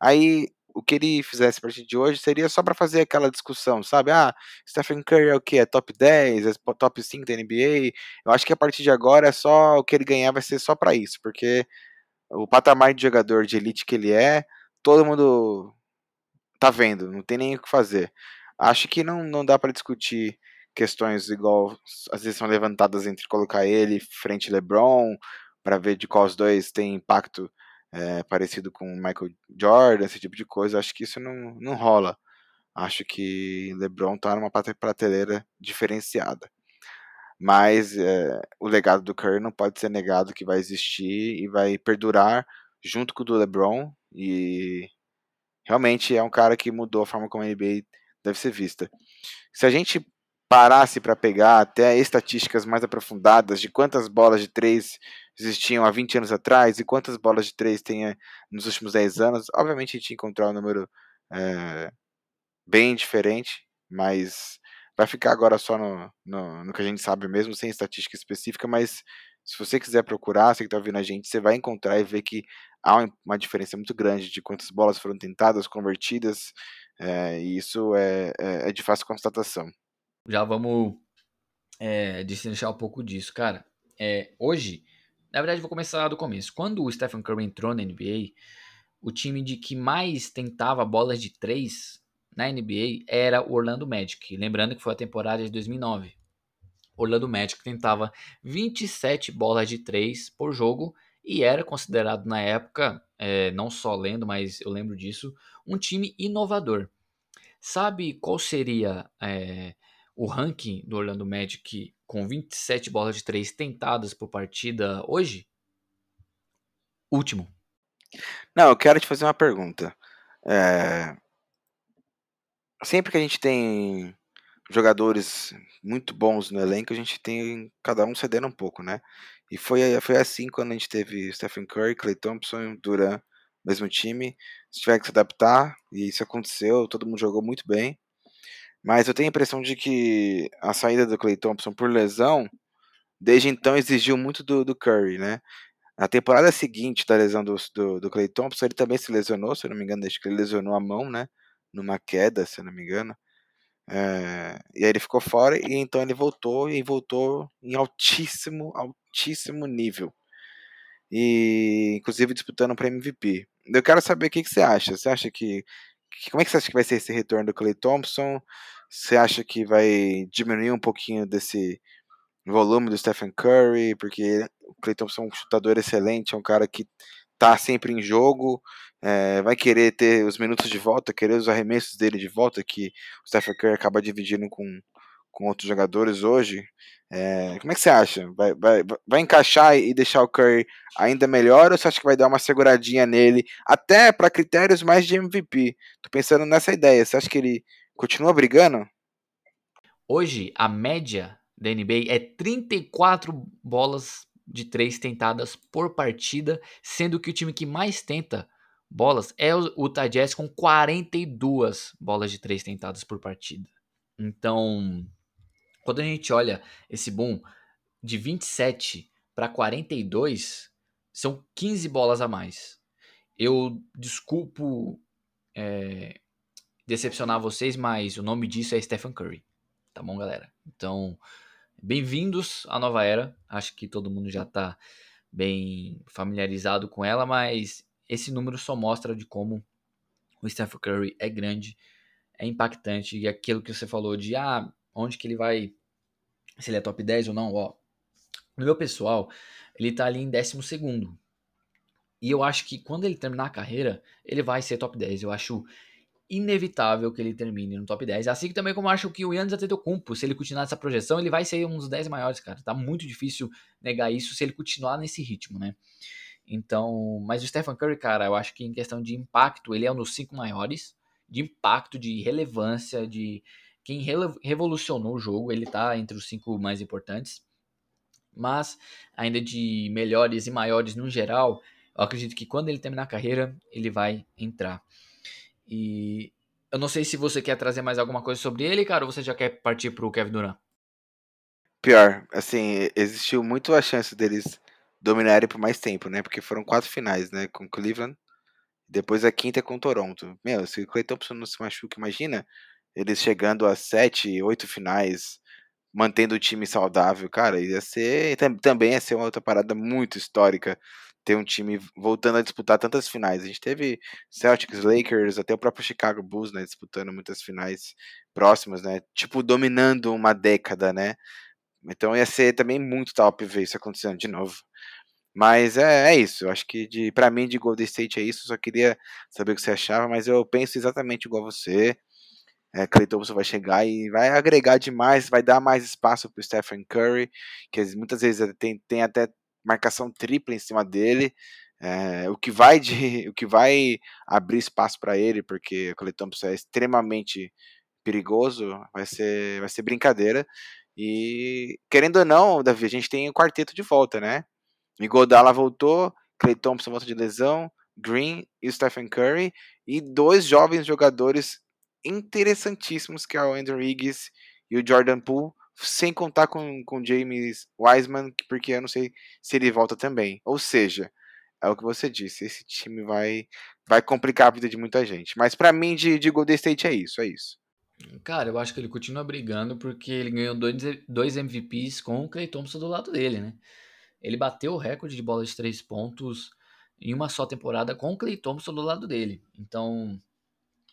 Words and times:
Aí 0.00 0.48
o 0.76 0.82
que 0.82 0.96
ele 0.96 1.22
fizesse 1.22 1.58
a 1.58 1.62
partir 1.62 1.86
de 1.86 1.96
hoje 1.96 2.20
seria 2.20 2.50
só 2.50 2.62
para 2.62 2.74
fazer 2.74 3.00
aquela 3.00 3.30
discussão, 3.30 3.82
sabe? 3.82 4.10
Ah, 4.10 4.34
Stephen 4.68 5.02
Curry 5.02 5.30
é 5.30 5.34
o 5.34 5.40
que? 5.40 5.58
É 5.58 5.64
top 5.64 5.90
10, 5.98 6.46
é 6.46 6.52
top 6.78 7.02
5 7.02 7.24
da 7.24 7.34
NBA. 7.34 7.92
Eu 8.26 8.32
acho 8.32 8.44
que 8.44 8.52
a 8.52 8.56
partir 8.56 8.82
de 8.82 8.90
agora 8.90 9.28
é 9.28 9.32
só 9.32 9.78
o 9.78 9.84
que 9.84 9.94
ele 9.96 10.04
ganhar 10.04 10.32
vai 10.32 10.42
ser 10.42 10.58
só 10.58 10.76
para 10.76 10.94
isso, 10.94 11.18
porque 11.22 11.66
o 12.30 12.46
patamar 12.46 12.92
de 12.94 13.02
jogador 13.02 13.46
de 13.46 13.56
elite 13.56 13.86
que 13.86 13.94
ele 13.94 14.12
é, 14.12 14.44
todo 14.82 15.04
mundo 15.04 15.74
tá 16.60 16.70
vendo, 16.70 17.10
não 17.10 17.22
tem 17.22 17.38
nem 17.38 17.56
o 17.56 17.62
que 17.62 17.70
fazer. 17.70 18.12
Acho 18.58 18.88
que 18.88 19.04
não, 19.04 19.24
não 19.24 19.46
dá 19.46 19.58
para 19.58 19.72
discutir 19.72 20.38
questões 20.74 21.30
igual 21.30 21.78
às 22.12 22.22
vezes 22.22 22.36
são 22.38 22.46
levantadas 22.48 23.06
entre 23.06 23.26
colocar 23.28 23.66
ele 23.66 23.98
frente 24.00 24.52
LeBron 24.52 25.16
para 25.64 25.78
ver 25.78 25.96
de 25.96 26.06
qual 26.06 26.26
os 26.26 26.36
dois 26.36 26.70
tem 26.70 26.94
impacto 26.94 27.50
é, 27.92 28.22
parecido 28.24 28.70
com 28.70 28.86
Michael 28.96 29.30
Jordan, 29.58 30.04
esse 30.04 30.20
tipo 30.20 30.36
de 30.36 30.44
coisa. 30.44 30.78
Acho 30.78 30.94
que 30.94 31.04
isso 31.04 31.20
não, 31.20 31.54
não 31.60 31.74
rola. 31.74 32.16
Acho 32.74 33.04
que 33.04 33.72
LeBron 33.78 34.18
tá 34.18 34.36
numa 34.36 34.50
prateleira 34.50 35.46
diferenciada. 35.58 36.50
Mas 37.38 37.96
é, 37.96 38.40
o 38.60 38.68
legado 38.68 39.02
do 39.02 39.14
Curry 39.14 39.40
não 39.40 39.52
pode 39.52 39.78
ser 39.78 39.90
negado 39.90 40.34
que 40.34 40.44
vai 40.44 40.58
existir 40.58 41.42
e 41.42 41.48
vai 41.48 41.78
perdurar 41.78 42.46
junto 42.82 43.12
com 43.14 43.22
o 43.22 43.26
do 43.26 43.34
LeBron 43.34 43.92
e 44.14 44.88
realmente 45.66 46.16
é 46.16 46.22
um 46.22 46.30
cara 46.30 46.56
que 46.56 46.70
mudou 46.70 47.02
a 47.02 47.06
forma 47.06 47.28
como 47.28 47.44
a 47.44 47.46
NBA 47.46 47.82
deve 48.24 48.38
ser 48.38 48.50
vista. 48.50 48.90
Se 49.52 49.66
a 49.66 49.70
gente 49.70 50.06
parasse 50.48 51.00
para 51.00 51.16
pegar 51.16 51.60
até 51.60 51.98
estatísticas 51.98 52.64
mais 52.64 52.84
aprofundadas 52.84 53.60
de 53.60 53.68
quantas 53.68 54.08
bolas 54.08 54.40
de 54.40 54.48
três 54.48 54.98
existiam 55.38 55.84
há 55.84 55.90
20 55.90 56.18
anos 56.18 56.32
atrás 56.32 56.78
e 56.78 56.84
quantas 56.84 57.16
bolas 57.16 57.46
de 57.46 57.54
três 57.54 57.82
tem 57.82 58.06
eh, 58.06 58.16
nos 58.50 58.66
últimos 58.66 58.92
10 58.92 59.20
anos, 59.20 59.46
obviamente 59.54 59.96
a 59.96 60.00
gente 60.00 60.14
encontrar 60.14 60.48
um 60.48 60.52
número 60.52 60.88
é, 61.32 61.90
bem 62.66 62.94
diferente, 62.94 63.62
mas 63.90 64.58
vai 64.96 65.06
ficar 65.06 65.32
agora 65.32 65.58
só 65.58 65.76
no, 65.76 66.10
no, 66.24 66.64
no, 66.64 66.72
que 66.72 66.82
a 66.82 66.84
gente 66.84 67.00
sabe 67.00 67.28
mesmo, 67.28 67.54
sem 67.54 67.68
estatística 67.68 68.16
específica, 68.16 68.66
mas 68.66 69.02
se 69.44 69.58
você 69.58 69.78
quiser 69.78 70.02
procurar, 70.02 70.54
você 70.54 70.64
que 70.64 70.66
está 70.66 70.76
ouvindo 70.76 70.98
a 70.98 71.02
gente, 71.02 71.28
você 71.28 71.38
vai 71.38 71.54
encontrar 71.54 72.00
e 72.00 72.04
ver 72.04 72.22
que 72.22 72.42
há 72.82 73.06
uma 73.24 73.38
diferença 73.38 73.76
muito 73.76 73.94
grande 73.94 74.30
de 74.30 74.42
quantas 74.42 74.70
bolas 74.70 74.98
foram 74.98 75.16
tentadas, 75.16 75.68
convertidas, 75.68 76.52
é, 76.98 77.40
e 77.40 77.56
isso 77.56 77.94
é, 77.94 78.32
é, 78.40 78.68
é, 78.68 78.72
de 78.72 78.82
fácil 78.82 79.06
constatação. 79.06 79.70
Já 80.26 80.42
vamos 80.44 80.94
é, 81.78 82.24
um 82.68 82.76
pouco 82.76 83.04
disso, 83.04 83.32
cara. 83.32 83.64
É, 84.00 84.34
hoje, 84.38 84.82
na 85.36 85.42
verdade, 85.42 85.60
vou 85.60 85.68
começar 85.68 86.08
do 86.08 86.16
começo. 86.16 86.50
Quando 86.54 86.82
o 86.82 86.90
Stephen 86.90 87.20
Curry 87.20 87.44
entrou 87.44 87.74
na 87.74 87.84
NBA, 87.84 88.32
o 89.02 89.12
time 89.12 89.42
de 89.42 89.58
que 89.58 89.76
mais 89.76 90.30
tentava 90.30 90.82
bolas 90.82 91.20
de 91.20 91.28
três 91.28 92.02
na 92.34 92.50
NBA 92.50 93.04
era 93.06 93.42
o 93.46 93.52
Orlando 93.52 93.86
Magic. 93.86 94.34
Lembrando 94.34 94.74
que 94.74 94.80
foi 94.80 94.94
a 94.94 94.96
temporada 94.96 95.44
de 95.44 95.50
2009. 95.50 96.14
Orlando 96.96 97.28
Magic 97.28 97.62
tentava 97.62 98.10
27 98.42 99.30
bolas 99.30 99.68
de 99.68 99.76
três 99.76 100.30
por 100.30 100.54
jogo 100.54 100.94
e 101.22 101.42
era 101.42 101.62
considerado 101.62 102.24
na 102.24 102.40
época, 102.40 103.04
é, 103.18 103.50
não 103.50 103.68
só 103.68 103.94
lendo, 103.94 104.26
mas 104.26 104.62
eu 104.62 104.70
lembro 104.70 104.96
disso, 104.96 105.34
um 105.66 105.76
time 105.76 106.14
inovador. 106.18 106.88
Sabe 107.60 108.14
qual 108.14 108.38
seria 108.38 109.06
é, 109.20 109.74
o 110.16 110.26
ranking 110.26 110.82
do 110.86 110.96
Orlando 110.96 111.26
Magic 111.26 111.94
com 112.06 112.26
27 112.26 112.90
bolas 112.90 113.16
de 113.16 113.22
três 113.22 113.52
tentadas 113.52 114.14
por 114.14 114.28
partida 114.28 115.04
hoje? 115.06 115.46
Último. 117.12 117.46
Não, 118.56 118.68
eu 118.68 118.76
quero 118.76 118.98
te 118.98 119.06
fazer 119.06 119.24
uma 119.26 119.34
pergunta. 119.34 119.94
É... 120.48 121.16
Sempre 122.82 123.12
que 123.12 123.18
a 123.18 123.20
gente 123.20 123.38
tem 123.38 124.16
jogadores 124.70 125.52
muito 125.82 126.14
bons 126.14 126.50
no 126.50 126.60
elenco, 126.60 126.92
a 126.92 126.96
gente 126.96 127.20
tem 127.20 127.72
cada 127.82 128.04
um 128.04 128.14
cedendo 128.14 128.46
um 128.46 128.52
pouco, 128.52 128.82
né? 128.82 129.00
E 129.50 129.56
foi, 129.56 130.00
foi 130.00 130.16
assim 130.16 130.48
quando 130.48 130.70
a 130.72 130.74
gente 130.74 130.88
teve 130.88 131.32
Stephen 131.32 131.66
Curry, 131.66 131.94
Clay 131.94 132.14
Thompson, 132.16 132.76
Duran, 132.82 133.20
mesmo 133.64 133.88
time. 133.88 134.36
Se 134.70 134.80
tiver 134.80 134.98
que 134.98 135.06
se 135.06 135.10
adaptar, 135.10 135.74
e 135.92 136.08
isso 136.08 136.22
aconteceu, 136.22 136.88
todo 136.88 137.06
mundo 137.06 137.18
jogou 137.18 137.42
muito 137.42 137.64
bem. 137.66 137.98
Mas 138.86 139.08
eu 139.08 139.14
tenho 139.14 139.26
a 139.28 139.30
impressão 139.30 139.60
de 139.60 139.74
que 139.74 140.48
a 140.62 140.72
saída 140.72 141.04
do 141.04 141.18
Clay 141.18 141.36
Thompson 141.36 141.72
por 141.72 141.90
lesão, 141.90 142.48
desde 143.20 143.48
então 143.48 143.76
exigiu 143.76 144.16
muito 144.16 144.44
do, 144.44 144.64
do 144.64 144.76
Curry, 144.76 145.18
né? 145.18 145.40
Na 145.98 146.08
temporada 146.08 146.52
seguinte 146.52 147.04
da 147.08 147.16
lesão 147.16 147.42
do, 147.44 147.56
do, 147.74 148.00
do 148.00 148.10
Clay 148.10 148.28
Thompson, 148.28 148.66
ele 148.66 148.74
também 148.74 148.98
se 148.98 149.10
lesionou, 149.12 149.56
se 149.56 149.66
eu 149.66 149.70
não 149.70 149.76
me 149.76 149.84
engano, 149.84 150.06
acho 150.06 150.20
que 150.20 150.28
ele 150.28 150.36
lesionou 150.36 150.74
a 150.74 150.80
mão, 150.80 151.10
né? 151.10 151.28
Numa 151.72 151.98
queda, 151.98 152.46
se 152.46 152.60
eu 152.60 152.64
não 152.64 152.72
me 152.72 152.82
engano. 152.84 153.16
É, 153.90 154.58
e 154.74 154.84
aí 154.84 154.90
ele 154.90 155.00
ficou 155.00 155.20
fora 155.20 155.58
e 155.58 155.74
então 155.74 156.02
ele 156.02 156.14
voltou 156.14 156.70
e 156.70 156.82
voltou 156.82 157.50
em 157.62 157.74
altíssimo, 157.76 158.72
altíssimo 158.76 159.66
nível. 159.66 160.14
E 161.10 161.96
inclusive 161.98 162.34
disputando 162.34 162.76
para 162.76 162.88
MVP. 162.88 163.48
Eu 163.66 163.82
quero 163.82 164.00
saber 164.00 164.26
o 164.26 164.30
que, 164.30 164.42
que 164.44 164.50
você 164.50 164.62
acha. 164.62 164.96
Você 164.96 165.08
acha 165.08 165.30
que, 165.30 165.64
que, 166.10 166.30
Como 166.30 166.42
é 166.42 166.44
que 166.44 166.50
você 166.52 166.58
acha 166.58 166.68
que 166.68 166.74
vai 166.74 166.84
ser 166.84 166.96
esse 166.96 167.12
retorno 167.12 167.46
do 167.46 167.54
Clay 167.54 167.74
Thompson? 167.74 168.40
Você 168.90 169.16
acha 169.16 169.44
que 169.44 169.64
vai 169.64 170.26
diminuir 170.32 170.70
um 170.70 170.78
pouquinho 170.78 171.26
desse 171.26 171.80
volume 172.46 172.90
do 172.90 172.98
Stephen 172.98 173.32
Curry? 173.36 173.96
Porque 173.96 174.46
o 174.62 174.74
Clay 174.82 174.94
Thompson 174.94 175.24
é 175.24 175.26
um 175.26 175.30
chutador 175.32 175.78
excelente, 175.78 176.34
é 176.34 176.38
um 176.38 176.42
cara 176.42 176.66
que 176.68 176.86
tá 177.38 177.56
sempre 177.56 177.92
em 177.92 178.02
jogo, 178.02 178.62
é, 179.02 179.42
vai 179.42 179.54
querer 179.54 179.92
ter 179.92 180.24
os 180.24 180.38
minutos 180.38 180.70
de 180.70 180.78
volta, 180.78 181.12
querer 181.12 181.34
os 181.34 181.48
arremessos 181.48 181.96
dele 181.96 182.18
de 182.18 182.28
volta, 182.28 182.64
que 182.64 182.88
o 183.24 183.28
Stephen 183.28 183.54
Curry 183.56 183.74
acaba 183.74 184.00
dividindo 184.00 184.48
com, 184.48 184.64
com 185.30 185.46
outros 185.48 185.68
jogadores 185.68 186.22
hoje. 186.22 186.64
É, 187.12 187.58
como 187.60 187.70
é 187.70 187.74
que 187.74 187.80
você 187.80 187.90
acha? 187.90 188.28
Vai, 188.36 188.54
vai, 188.54 188.82
vai 189.06 189.20
encaixar 189.20 189.76
e 189.76 189.94
deixar 189.94 190.22
o 190.22 190.28
Curry 190.28 190.66
ainda 190.98 191.26
melhor 191.26 191.70
ou 191.70 191.78
você 191.78 191.86
acha 191.86 192.00
que 192.00 192.06
vai 192.06 192.16
dar 192.16 192.26
uma 192.26 192.38
seguradinha 192.38 193.06
nele, 193.06 193.44
até 193.66 194.10
para 194.10 194.30
critérios 194.30 194.82
mais 194.82 195.06
de 195.06 195.16
MVP? 195.16 195.76
Tô 196.02 196.10
pensando 196.10 196.44
nessa 196.46 196.72
ideia. 196.72 197.04
Você 197.04 197.16
acha 197.16 197.28
que 197.28 197.38
ele 197.38 197.64
continua 197.96 198.32
brigando? 198.32 198.88
Hoje, 200.06 200.52
a 200.54 200.68
média 200.68 201.38
da 201.56 201.74
NBA 201.74 202.04
é 202.08 202.18
34 202.18 203.32
bolas 203.62 204.26
de 204.46 204.64
três 204.64 204.98
tentadas 204.98 205.56
por 205.56 205.94
partida, 205.94 206.60
sendo 206.82 207.18
que 207.18 207.30
o 207.30 207.32
time 207.32 207.52
que 207.52 207.66
mais 207.66 208.02
tenta 208.02 208.48
bolas 208.88 209.34
é 209.36 209.54
o 209.54 209.86
Utah 209.86 210.06
Jazz 210.06 210.34
com 210.34 210.48
42 210.48 211.96
bolas 212.00 212.30
de 212.30 212.38
três 212.38 212.62
tentadas 212.62 213.02
por 213.02 213.18
partida. 213.18 213.68
Então, 214.18 215.04
quando 215.82 216.00
a 216.00 216.04
gente 216.04 216.32
olha 216.32 216.62
esse 216.88 217.10
boom 217.10 217.40
de 218.02 218.16
27 218.16 219.10
para 219.34 219.48
42, 219.48 220.70
são 221.12 221.44
15 221.54 221.88
bolas 221.88 222.20
a 222.20 222.28
mais. 222.28 222.78
Eu 223.36 223.82
desculpo 223.94 225.00
é, 225.54 226.20
decepcionar 226.86 227.40
vocês, 227.40 227.76
mas 227.76 228.16
o 228.16 228.22
nome 228.22 228.46
disso 228.46 228.74
é 228.74 228.80
Stephen 228.80 229.12
Curry. 229.12 229.44
Tá 229.92 230.02
bom, 230.02 230.16
galera? 230.16 230.52
Então, 230.66 231.18
Bem-vindos 231.82 232.66
à 232.68 232.78
nova 232.78 233.04
era. 233.04 233.36
Acho 233.48 233.76
que 233.76 233.86
todo 233.86 234.10
mundo 234.10 234.30
já 234.30 234.42
está 234.42 234.76
bem 235.30 236.00
familiarizado 236.08 236.88
com 236.88 237.04
ela, 237.04 237.24
mas 237.26 237.86
esse 238.08 238.32
número 238.32 238.56
só 238.56 238.74
mostra 238.74 239.14
de 239.14 239.24
como 239.26 239.64
o 240.42 240.48
Stephen 240.48 240.80
Curry 240.80 241.16
é 241.18 241.28
grande, 241.28 241.76
é 242.38 242.46
impactante 242.46 243.18
e 243.18 243.28
aquilo 243.28 243.62
que 243.62 243.72
você 243.72 243.86
falou 243.86 244.16
de 244.16 244.34
ah, 244.34 244.72
onde 244.94 245.18
que 245.18 245.28
ele 245.28 245.36
vai, 245.36 245.74
se 246.58 246.70
ele 246.70 246.78
é 246.78 246.80
top 246.80 247.02
10 247.02 247.28
ou 247.28 247.34
não, 247.34 247.52
ó. 247.54 247.74
No 248.56 248.64
meu 248.64 248.74
pessoal, 248.74 249.30
ele 249.78 249.92
tá 249.92 250.06
ali 250.06 250.20
em 250.20 250.30
12 250.30 250.60
segundo. 250.62 251.16
E 252.20 252.30
eu 252.30 252.42
acho 252.42 252.64
que 252.64 252.78
quando 252.78 253.04
ele 253.04 253.16
terminar 253.16 253.46
a 253.46 253.50
carreira, 253.50 254.02
ele 254.24 254.42
vai 254.42 254.62
ser 254.62 254.78
top 254.78 254.98
10. 254.98 255.22
Eu 255.22 255.30
acho 255.30 255.64
inevitável 256.28 257.12
que 257.12 257.20
ele 257.20 257.34
termine 257.34 257.76
no 257.76 257.86
top 257.86 258.04
10. 258.04 258.28
Assim 258.28 258.52
também 258.52 258.74
como 258.74 258.88
eu 258.88 258.92
acho 258.92 259.10
que 259.10 259.24
o 259.24 259.32
Yannis 259.32 259.52
Antetokounmpo, 259.52 260.14
se 260.16 260.26
ele 260.26 260.34
continuar 260.34 260.62
nessa 260.62 260.76
projeção, 260.76 261.20
ele 261.20 261.30
vai 261.30 261.44
ser 261.44 261.64
um 261.66 261.76
dos 261.76 261.88
10 261.88 262.08
maiores, 262.08 262.40
cara. 262.40 262.60
Tá 262.62 262.74
muito 262.74 263.06
difícil 263.06 263.48
negar 263.80 264.10
isso 264.10 264.34
se 264.34 264.44
ele 264.44 264.52
continuar 264.52 264.98
nesse 264.98 265.22
ritmo, 265.22 265.58
né? 265.58 265.74
Então, 266.46 267.20
mas 267.26 267.42
o 267.42 267.46
Stephen 267.46 267.74
Curry, 267.74 267.96
cara, 267.96 268.26
eu 268.26 268.34
acho 268.34 268.54
que 268.54 268.64
em 268.64 268.72
questão 268.72 269.02
de 269.02 269.14
impacto, 269.14 269.74
ele 269.74 269.86
é 269.86 269.92
um 269.92 269.96
dos 269.96 270.14
cinco 270.14 270.36
maiores, 270.36 270.96
de 271.28 271.40
impacto, 271.40 271.98
de 271.98 272.22
relevância, 272.22 273.06
de 273.06 273.42
quem 273.82 274.00
revolucionou 274.42 275.14
o 275.14 275.18
jogo, 275.18 275.52
ele 275.52 275.66
tá 275.66 275.96
entre 275.96 276.16
os 276.16 276.28
cinco 276.28 276.58
mais 276.58 276.80
importantes. 276.80 277.42
Mas 278.34 278.78
ainda 279.16 279.40
de 279.40 279.88
melhores 279.92 280.46
e 280.46 280.50
maiores 280.50 280.94
no 280.94 281.08
geral, 281.08 281.62
eu 281.96 282.04
acredito 282.04 282.34
que 282.36 282.44
quando 282.44 282.68
ele 282.68 282.78
terminar 282.78 283.04
a 283.04 283.06
carreira, 283.06 283.56
ele 283.72 283.90
vai 283.90 284.26
entrar. 284.36 284.82
E 285.66 286.32
eu 286.72 286.78
não 286.78 286.88
sei 286.88 287.04
se 287.04 287.16
você 287.16 287.42
quer 287.42 287.56
trazer 287.56 287.82
mais 287.82 287.98
alguma 287.98 288.22
coisa 288.22 288.40
sobre 288.40 288.64
ele, 288.64 288.84
cara, 288.84 289.04
ou 289.04 289.12
você 289.12 289.22
já 289.22 289.34
quer 289.34 289.60
partir 289.60 289.90
pro 289.90 290.10
Kevin 290.10 290.32
Durant? 290.32 290.56
Pior, 291.82 292.26
assim, 292.32 292.88
existiu 292.96 293.42
muito 293.44 293.72
a 293.74 293.80
chance 293.80 294.14
deles 294.14 294.60
dominarem 295.00 295.48
por 295.48 295.58
mais 295.58 295.78
tempo, 295.78 296.08
né? 296.08 296.22
Porque 296.22 296.40
foram 296.40 296.64
quatro 296.64 296.90
finais, 296.90 297.30
né? 297.30 297.46
Com 297.48 297.68
Cleveland. 297.68 298.16
Depois 298.88 299.24
a 299.24 299.32
quinta 299.32 299.62
com 299.62 299.78
Toronto. 299.78 300.38
Meu, 300.44 300.66
se 300.66 300.82
o 300.82 300.86
Clay 300.86 301.04
Thompson 301.04 301.34
não 301.34 301.46
se 301.46 301.60
machuca, 301.60 301.98
imagina 301.98 302.46
eles 302.94 303.20
chegando 303.20 303.66
a 303.66 303.76
sete, 303.76 304.42
oito 304.42 304.66
finais, 304.66 305.38
mantendo 305.92 306.34
o 306.34 306.38
time 306.38 306.66
saudável. 306.66 307.28
Cara, 307.30 307.60
ia 307.60 307.80
ser. 307.80 308.36
Também 308.62 308.92
ia 308.92 309.00
ser 309.00 309.14
uma 309.14 309.24
outra 309.24 309.40
parada 309.40 309.74
muito 309.74 310.18
histórica 310.18 310.78
ter 311.26 311.36
um 311.36 311.44
time 311.44 311.80
voltando 311.96 312.38
a 312.38 312.42
disputar 312.42 312.78
tantas 312.78 313.08
finais. 313.08 313.42
A 313.42 313.46
gente 313.46 313.60
teve 313.60 313.98
Celtics, 314.30 314.84
Lakers, 314.84 315.38
até 315.38 315.52
o 315.52 315.58
próprio 315.58 315.84
Chicago 315.84 316.22
Bulls, 316.22 316.52
né, 316.52 316.64
disputando 316.64 317.12
muitas 317.12 317.42
finais 317.42 317.94
próximas, 318.32 318.82
né, 318.82 319.00
tipo 319.14 319.42
dominando 319.42 320.14
uma 320.14 320.32
década, 320.32 320.92
né. 320.92 321.16
Então 321.90 322.16
ia 322.16 322.26
ser 322.26 322.54
também 322.54 322.78
muito 322.80 323.12
top 323.14 323.44
ver 323.44 323.62
isso 323.64 323.76
acontecendo 323.76 324.18
de 324.18 324.28
novo. 324.28 324.54
Mas 325.34 325.76
é, 325.78 326.12
é 326.14 326.16
isso, 326.16 326.46
eu 326.46 326.50
acho 326.50 326.66
que 326.66 326.88
de 326.88 327.12
para 327.12 327.30
mim 327.30 327.48
de 327.48 327.58
Golden 327.58 327.84
State 327.86 328.20
é 328.20 328.22
isso, 328.22 328.46
só 328.46 328.56
queria 328.56 328.98
saber 329.30 329.52
o 329.52 329.56
que 329.56 329.62
você 329.62 329.72
achava, 329.72 330.08
mas 330.08 330.28
eu 330.28 330.44
penso 330.46 330.78
exatamente 330.78 331.26
igual 331.26 331.44
você. 331.44 331.96
É, 332.74 332.86
Clay 332.86 333.06
Thompson 333.06 333.34
vai 333.34 333.44
chegar 333.44 333.86
e 333.86 334.10
vai 334.10 334.28
agregar 334.30 334.78
demais, 334.78 335.28
vai 335.30 335.42
dar 335.42 335.60
mais 335.60 335.84
espaço 335.84 336.30
para 336.32 336.42
Stephen 336.44 336.84
Curry, 336.88 337.30
que 337.72 337.82
muitas 337.96 338.22
vezes 338.22 338.52
tem, 338.58 338.80
tem 338.88 339.02
até 339.02 339.28
marcação 339.66 340.10
tripla 340.10 340.54
em 340.54 340.58
cima 340.58 340.84
dele. 340.84 341.34
É, 341.80 342.30
o 342.30 342.36
que 342.36 342.50
vai 342.50 342.80
de, 342.80 342.94
o 343.28 343.34
que 343.34 343.46
vai 343.46 343.98
abrir 344.26 344.58
espaço 344.58 344.98
para 345.00 345.18
ele, 345.18 345.42
porque 345.42 345.92
o 345.92 345.96
Clay 345.96 346.12
Thompson 346.12 346.48
é 346.48 346.54
extremamente 346.54 347.52
perigoso, 348.04 348.68
vai 348.94 349.04
ser, 349.04 349.60
vai 349.60 349.68
ser 349.68 349.82
brincadeira. 349.82 350.46
E 350.96 351.78
querendo 351.90 352.18
ou 352.18 352.24
não, 352.24 352.62
Davi, 352.62 352.86
a 352.86 352.88
gente 352.88 353.08
tem 353.08 353.28
o 353.28 353.34
quarteto 353.34 353.74
de 353.74 353.82
volta, 353.82 354.20
né? 354.20 354.44
Igodala 355.00 355.52
voltou, 355.52 356.14
Clay 356.38 356.54
Thompson 356.54 356.90
volta 356.90 357.04
de 357.04 357.14
lesão, 357.14 357.70
Green 357.96 358.46
e 358.62 358.70
Stephen 358.70 359.08
Curry 359.08 359.52
e 359.86 360.00
dois 360.00 360.44
jovens 360.44 360.86
jogadores 360.86 361.60
interessantíssimos 362.04 363.26
que 363.26 363.36
é 363.36 363.42
o 363.42 363.54
Andrew 363.54 363.80
Higgs 363.80 364.30
e 364.70 364.78
o 364.78 364.86
Jordan 364.86 365.20
Poole 365.20 365.52
sem 365.76 366.12
contar 366.12 366.46
com, 366.46 366.82
com 366.84 367.04
James 367.04 367.66
Wiseman, 367.78 368.32
porque 368.48 368.72
eu 368.72 368.80
não 368.80 368.88
sei 368.88 369.12
se 369.42 369.56
ele 369.56 369.70
volta 369.70 369.96
também. 369.96 370.40
Ou 370.44 370.58
seja, 370.58 371.10
é 371.62 371.68
o 371.68 371.76
que 371.76 371.82
você 371.82 372.08
disse, 372.08 372.44
esse 372.44 372.64
time 372.64 373.02
vai 373.02 373.46
vai 373.88 374.02
complicar 374.02 374.48
a 374.48 374.50
vida 374.50 374.68
de 374.68 374.76
muita 374.76 375.06
gente. 375.06 375.38
Mas 375.38 375.54
para 375.54 375.72
mim, 375.72 375.94
de, 375.94 376.18
de 376.18 376.30
Golden 376.30 376.56
State 376.56 376.86
é 376.86 376.92
isso, 376.92 377.20
é 377.20 377.26
isso. 377.26 377.58
Cara, 378.24 378.48
eu 378.50 378.58
acho 378.58 378.74
que 378.74 378.80
ele 378.80 378.88
continua 378.88 379.24
brigando 379.24 379.76
porque 379.76 380.10
ele 380.10 380.30
ganhou 380.30 380.54
dois, 380.54 380.74
dois 381.08 381.36
MVPs 381.36 382.00
com 382.00 382.24
o 382.24 382.28
Clay 382.28 382.46
Thompson 382.46 382.78
do 382.78 382.88
lado 382.88 383.12
dele, 383.12 383.40
né? 383.40 383.54
Ele 384.20 384.36
bateu 384.36 384.72
o 384.72 384.78
recorde 384.78 385.14
de 385.14 385.22
bola 385.22 385.44
de 385.44 385.54
três 385.54 385.80
pontos 385.80 386.50
em 387.00 387.14
uma 387.14 387.28
só 387.28 387.46
temporada 387.46 387.94
com 387.94 388.12
o 388.12 388.16
Clay 388.18 388.36
Thompson 388.36 388.74
do 388.74 388.82
lado 388.82 389.06
dele. 389.06 389.42
Então, 389.58 390.20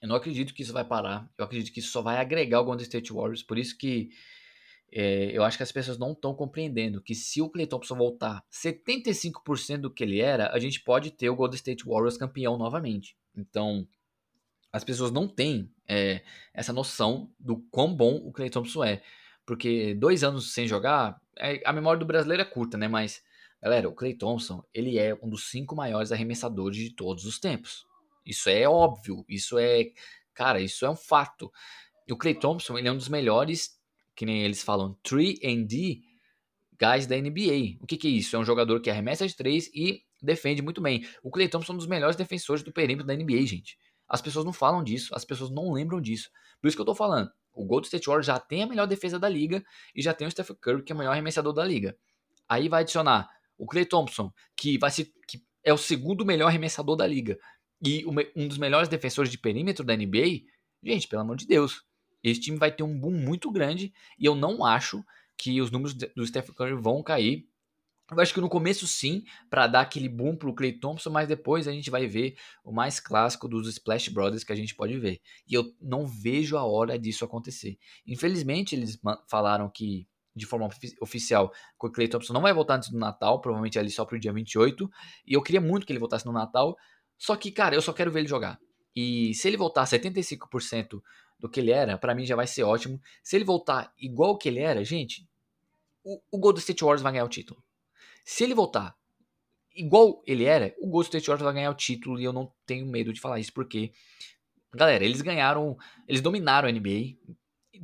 eu 0.01 0.07
não 0.07 0.15
acredito 0.15 0.53
que 0.53 0.61
isso 0.61 0.73
vai 0.73 0.85
parar. 0.85 1.29
Eu 1.37 1.45
acredito 1.45 1.73
que 1.73 1.79
isso 1.79 1.91
só 1.91 2.01
vai 2.01 2.17
agregar 2.17 2.61
o 2.61 2.65
Golden 2.65 2.83
State 2.83 3.11
Warriors. 3.11 3.41
Por 3.41 3.57
isso 3.57 3.77
que 3.77 4.11
é, 4.91 5.31
eu 5.35 5.43
acho 5.43 5.57
que 5.57 5.63
as 5.63 5.71
pessoas 5.71 5.97
não 5.97 6.11
estão 6.11 6.35
compreendendo 6.35 7.01
que 7.01 7.15
se 7.15 7.41
o 7.41 7.49
Clay 7.49 7.65
Thompson 7.65 7.95
voltar 7.95 8.43
75% 8.51 9.77
do 9.77 9.91
que 9.91 10.03
ele 10.03 10.19
era, 10.19 10.51
a 10.51 10.59
gente 10.59 10.81
pode 10.81 11.11
ter 11.11 11.29
o 11.29 11.35
Golden 11.35 11.55
State 11.55 11.83
Warriors 11.85 12.17
campeão 12.17 12.57
novamente. 12.57 13.17
Então, 13.35 13.87
as 14.71 14.83
pessoas 14.83 15.11
não 15.11 15.27
têm 15.27 15.71
é, 15.87 16.23
essa 16.53 16.71
noção 16.71 17.31
do 17.39 17.57
quão 17.71 17.95
bom 17.95 18.15
o 18.15 18.31
Clay 18.31 18.49
Thompson 18.49 18.83
é. 18.83 19.01
Porque 19.45 19.93
dois 19.95 20.23
anos 20.23 20.53
sem 20.53 20.67
jogar, 20.67 21.19
é, 21.37 21.61
a 21.65 21.73
memória 21.73 21.99
do 21.99 22.05
brasileiro 22.05 22.41
é 22.41 22.45
curta, 22.45 22.77
né? 22.77 22.87
Mas, 22.87 23.21
galera, 23.61 23.89
o 23.89 23.93
Clay 23.93 24.15
Thompson, 24.15 24.63
ele 24.73 24.97
é 24.97 25.13
um 25.21 25.29
dos 25.29 25.49
cinco 25.49 25.75
maiores 25.75 26.11
arremessadores 26.11 26.77
de 26.77 26.95
todos 26.95 27.25
os 27.25 27.39
tempos. 27.39 27.85
Isso 28.25 28.49
é 28.49 28.67
óbvio, 28.67 29.25
isso 29.27 29.57
é, 29.57 29.91
cara, 30.33 30.61
isso 30.61 30.85
é 30.85 30.89
um 30.89 30.95
fato. 30.95 31.51
O 32.09 32.17
Clay 32.17 32.35
Thompson, 32.35 32.77
ele 32.77 32.87
é 32.87 32.91
um 32.91 32.97
dos 32.97 33.09
melhores 33.09 33.77
que 34.15 34.25
nem 34.25 34.43
eles 34.43 34.63
falam, 34.63 34.97
3D 35.03 36.01
guys 36.79 37.05
da 37.07 37.15
NBA. 37.15 37.77
O 37.81 37.87
que, 37.87 37.97
que 37.97 38.07
é 38.07 38.11
isso? 38.11 38.35
É 38.35 38.39
um 38.39 38.45
jogador 38.45 38.81
que 38.81 38.89
arremessa 38.89 39.27
de 39.27 39.35
3 39.35 39.69
e 39.73 40.01
defende 40.21 40.61
muito 40.61 40.81
bem. 40.81 41.05
O 41.21 41.31
Clay 41.31 41.47
Thompson 41.47 41.73
é 41.73 41.75
um 41.75 41.77
dos 41.77 41.87
melhores 41.87 42.15
defensores 42.15 42.63
do 42.63 42.71
perímetro 42.71 43.07
da 43.07 43.15
NBA, 43.15 43.45
gente. 43.45 43.77
As 44.07 44.21
pessoas 44.21 44.45
não 44.45 44.53
falam 44.53 44.83
disso, 44.83 45.13
as 45.15 45.25
pessoas 45.25 45.49
não 45.49 45.71
lembram 45.71 46.01
disso. 46.01 46.29
Por 46.61 46.67
isso 46.67 46.77
que 46.77 46.81
eu 46.81 46.85
tô 46.85 46.95
falando. 46.95 47.31
O 47.53 47.65
Golden 47.65 47.85
State 47.85 48.07
Warriors 48.07 48.25
já 48.25 48.39
tem 48.39 48.63
a 48.63 48.67
melhor 48.67 48.87
defesa 48.87 49.19
da 49.19 49.29
liga 49.29 49.63
e 49.95 50.01
já 50.01 50.13
tem 50.13 50.27
o 50.27 50.31
Stephen 50.31 50.55
Curry, 50.59 50.83
que 50.83 50.91
é 50.91 50.95
o 50.95 50.97
melhor 50.97 51.11
arremessador 51.11 51.53
da 51.53 51.63
liga. 51.63 51.95
Aí 52.47 52.67
vai 52.67 52.81
adicionar 52.81 53.29
o 53.57 53.65
Clay 53.65 53.85
Thompson, 53.85 54.31
que 54.55 54.77
vai 54.77 54.91
ser 54.91 55.11
que 55.27 55.41
é 55.63 55.71
o 55.71 55.77
segundo 55.77 56.25
melhor 56.25 56.47
arremessador 56.47 56.95
da 56.95 57.07
liga 57.07 57.37
e 57.85 58.05
um 58.35 58.47
dos 58.47 58.57
melhores 58.57 58.89
defensores 58.89 59.29
de 59.29 59.37
perímetro 59.37 59.85
da 59.85 59.95
NBA. 59.95 60.41
Gente, 60.81 61.07
pelo 61.07 61.21
amor 61.21 61.37
de 61.37 61.45
Deus. 61.45 61.83
Esse 62.23 62.39
time 62.39 62.57
vai 62.57 62.71
ter 62.71 62.83
um 62.83 62.97
boom 62.97 63.11
muito 63.11 63.51
grande 63.51 63.93
e 64.17 64.25
eu 64.25 64.35
não 64.35 64.63
acho 64.65 65.03
que 65.37 65.61
os 65.61 65.71
números 65.71 65.93
do 65.93 66.25
Stephen 66.25 66.53
Curry 66.53 66.75
vão 66.75 67.03
cair. 67.03 67.47
Eu 68.11 68.19
acho 68.19 68.33
que 68.33 68.41
no 68.41 68.49
começo 68.49 68.85
sim, 68.85 69.23
para 69.49 69.65
dar 69.65 69.81
aquele 69.81 70.07
boom 70.07 70.35
pro 70.35 70.53
Clay 70.53 70.73
Thompson, 70.73 71.09
mas 71.09 71.27
depois 71.27 71.67
a 71.67 71.71
gente 71.71 71.89
vai 71.89 72.05
ver 72.05 72.35
o 72.63 72.71
mais 72.71 72.99
clássico 72.99 73.47
dos 73.47 73.67
Splash 73.67 74.09
Brothers 74.09 74.43
que 74.43 74.53
a 74.53 74.55
gente 74.55 74.75
pode 74.75 74.97
ver. 74.99 75.21
E 75.47 75.53
eu 75.53 75.73
não 75.81 76.05
vejo 76.05 76.57
a 76.57 76.63
hora 76.63 76.99
disso 76.99 77.25
acontecer. 77.25 77.77
Infelizmente, 78.05 78.75
eles 78.75 78.99
falaram 79.27 79.69
que 79.69 80.07
de 80.35 80.45
forma 80.45 80.67
oficial 80.99 81.51
que 81.79 81.87
o 81.87 81.91
Clay 81.91 82.07
Thompson 82.07 82.33
não 82.33 82.41
vai 82.41 82.53
voltar 82.53 82.75
antes 82.75 82.89
do 82.89 82.97
Natal, 82.97 83.39
provavelmente 83.39 83.77
ali 83.77 83.89
só 83.89 84.03
pro 84.03 84.19
dia 84.19 84.33
28. 84.33 84.89
E 85.25 85.33
eu 85.33 85.41
queria 85.41 85.61
muito 85.61 85.85
que 85.85 85.93
ele 85.93 85.99
voltasse 85.99 86.25
no 86.25 86.31
Natal. 86.31 86.75
Só 87.17 87.35
que, 87.35 87.51
cara, 87.51 87.75
eu 87.75 87.81
só 87.81 87.93
quero 87.93 88.11
ver 88.11 88.19
ele 88.19 88.27
jogar. 88.27 88.59
E 88.95 89.33
se 89.33 89.47
ele 89.47 89.57
voltar 89.57 89.85
75% 89.85 91.01
do 91.43 91.49
que 91.49 91.59
ele 91.59 91.71
era, 91.71 91.97
para 91.97 92.15
mim 92.15 92.25
já 92.25 92.37
vai 92.37 92.47
ser 92.47 92.63
ótimo. 92.63 93.01
Se 93.21 93.35
ele 93.35 93.43
voltar 93.43 93.93
igual 93.97 94.37
que 94.37 94.47
ele 94.47 94.61
era, 94.61 94.81
gente, 94.85 95.27
o, 96.01 96.21
o 96.31 96.37
Golden 96.37 96.61
State 96.61 96.81
Warriors 96.81 97.01
vai 97.01 97.11
ganhar 97.11 97.25
o 97.25 97.29
título. 97.29 97.61
Se 98.23 98.45
ele 98.45 98.53
voltar 98.53 98.95
igual 99.75 100.23
ele 100.25 100.45
era, 100.45 100.73
o 100.79 100.87
Golden 100.87 101.09
State 101.09 101.27
Warriors 101.27 101.43
vai 101.43 101.53
ganhar 101.53 101.69
o 101.69 101.75
título 101.75 102.17
e 102.17 102.23
eu 102.23 102.31
não 102.31 102.49
tenho 102.65 102.85
medo 102.85 103.11
de 103.11 103.19
falar 103.19 103.41
isso 103.41 103.51
porque, 103.51 103.91
galera, 104.73 105.03
eles 105.03 105.21
ganharam, 105.21 105.77
eles 106.07 106.21
dominaram 106.21 106.69
a 106.69 106.71
NBA. 106.71 107.17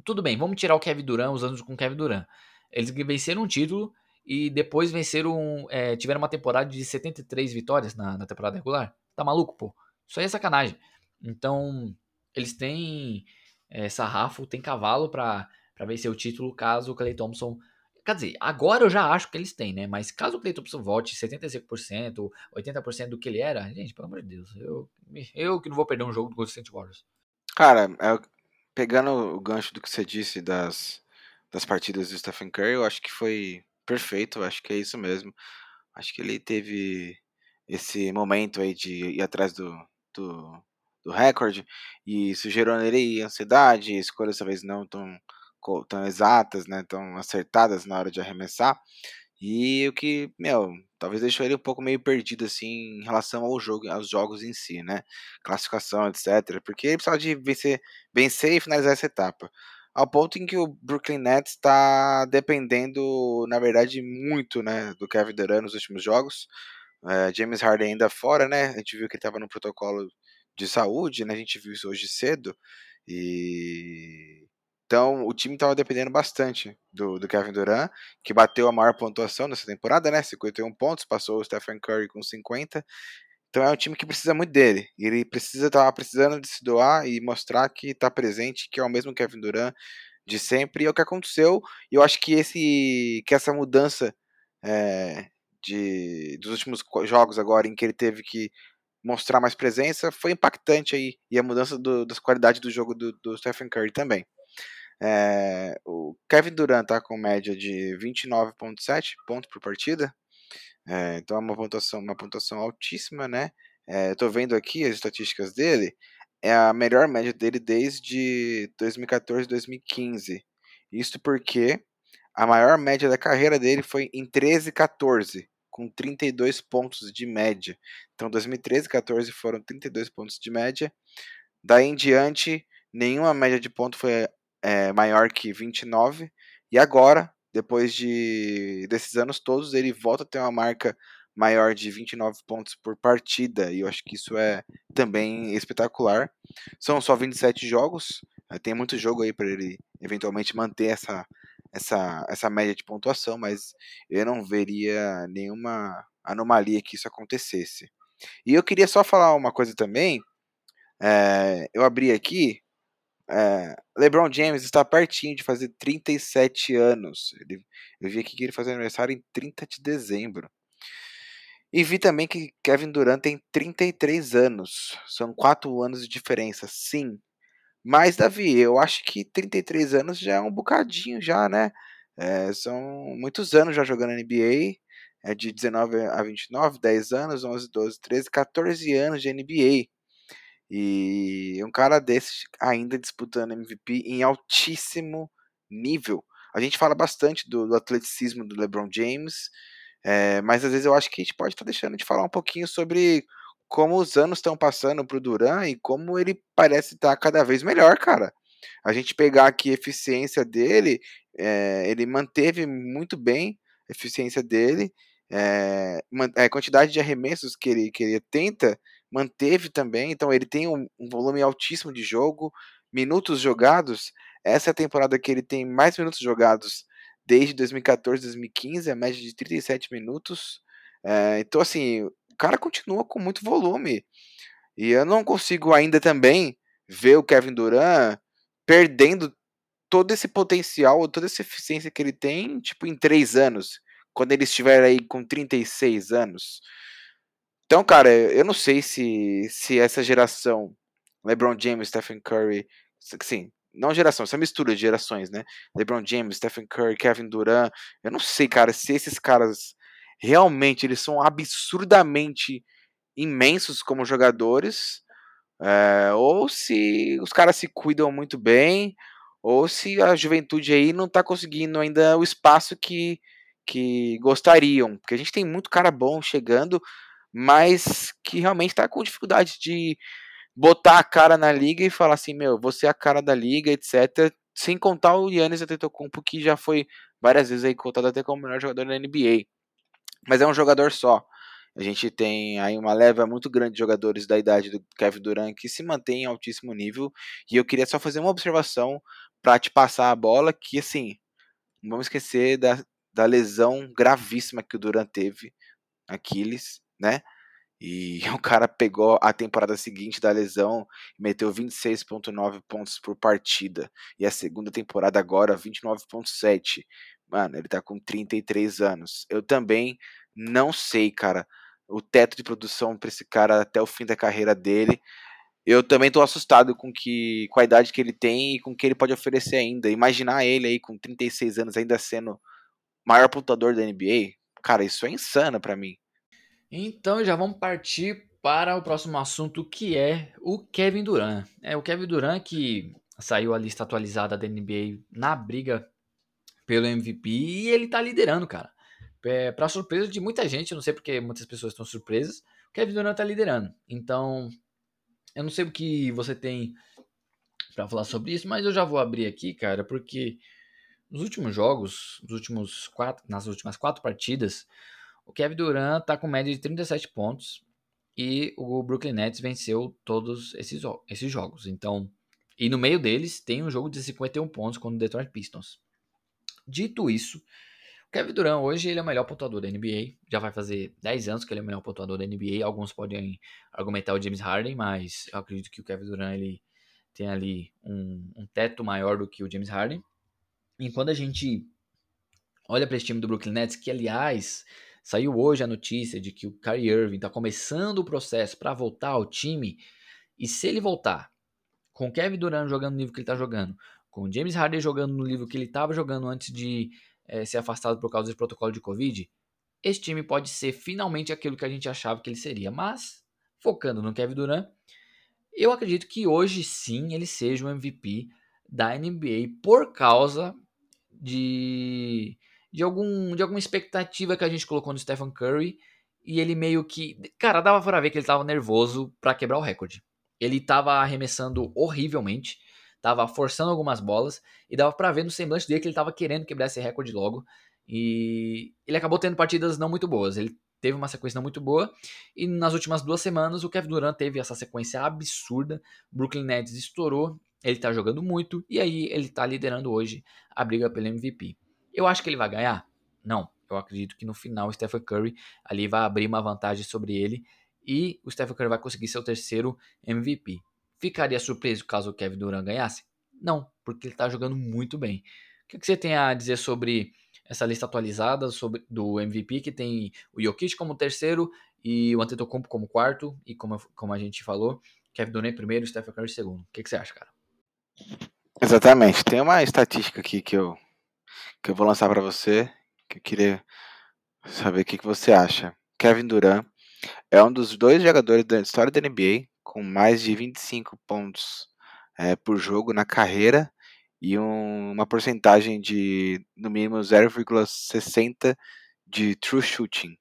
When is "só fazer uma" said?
297.86-298.30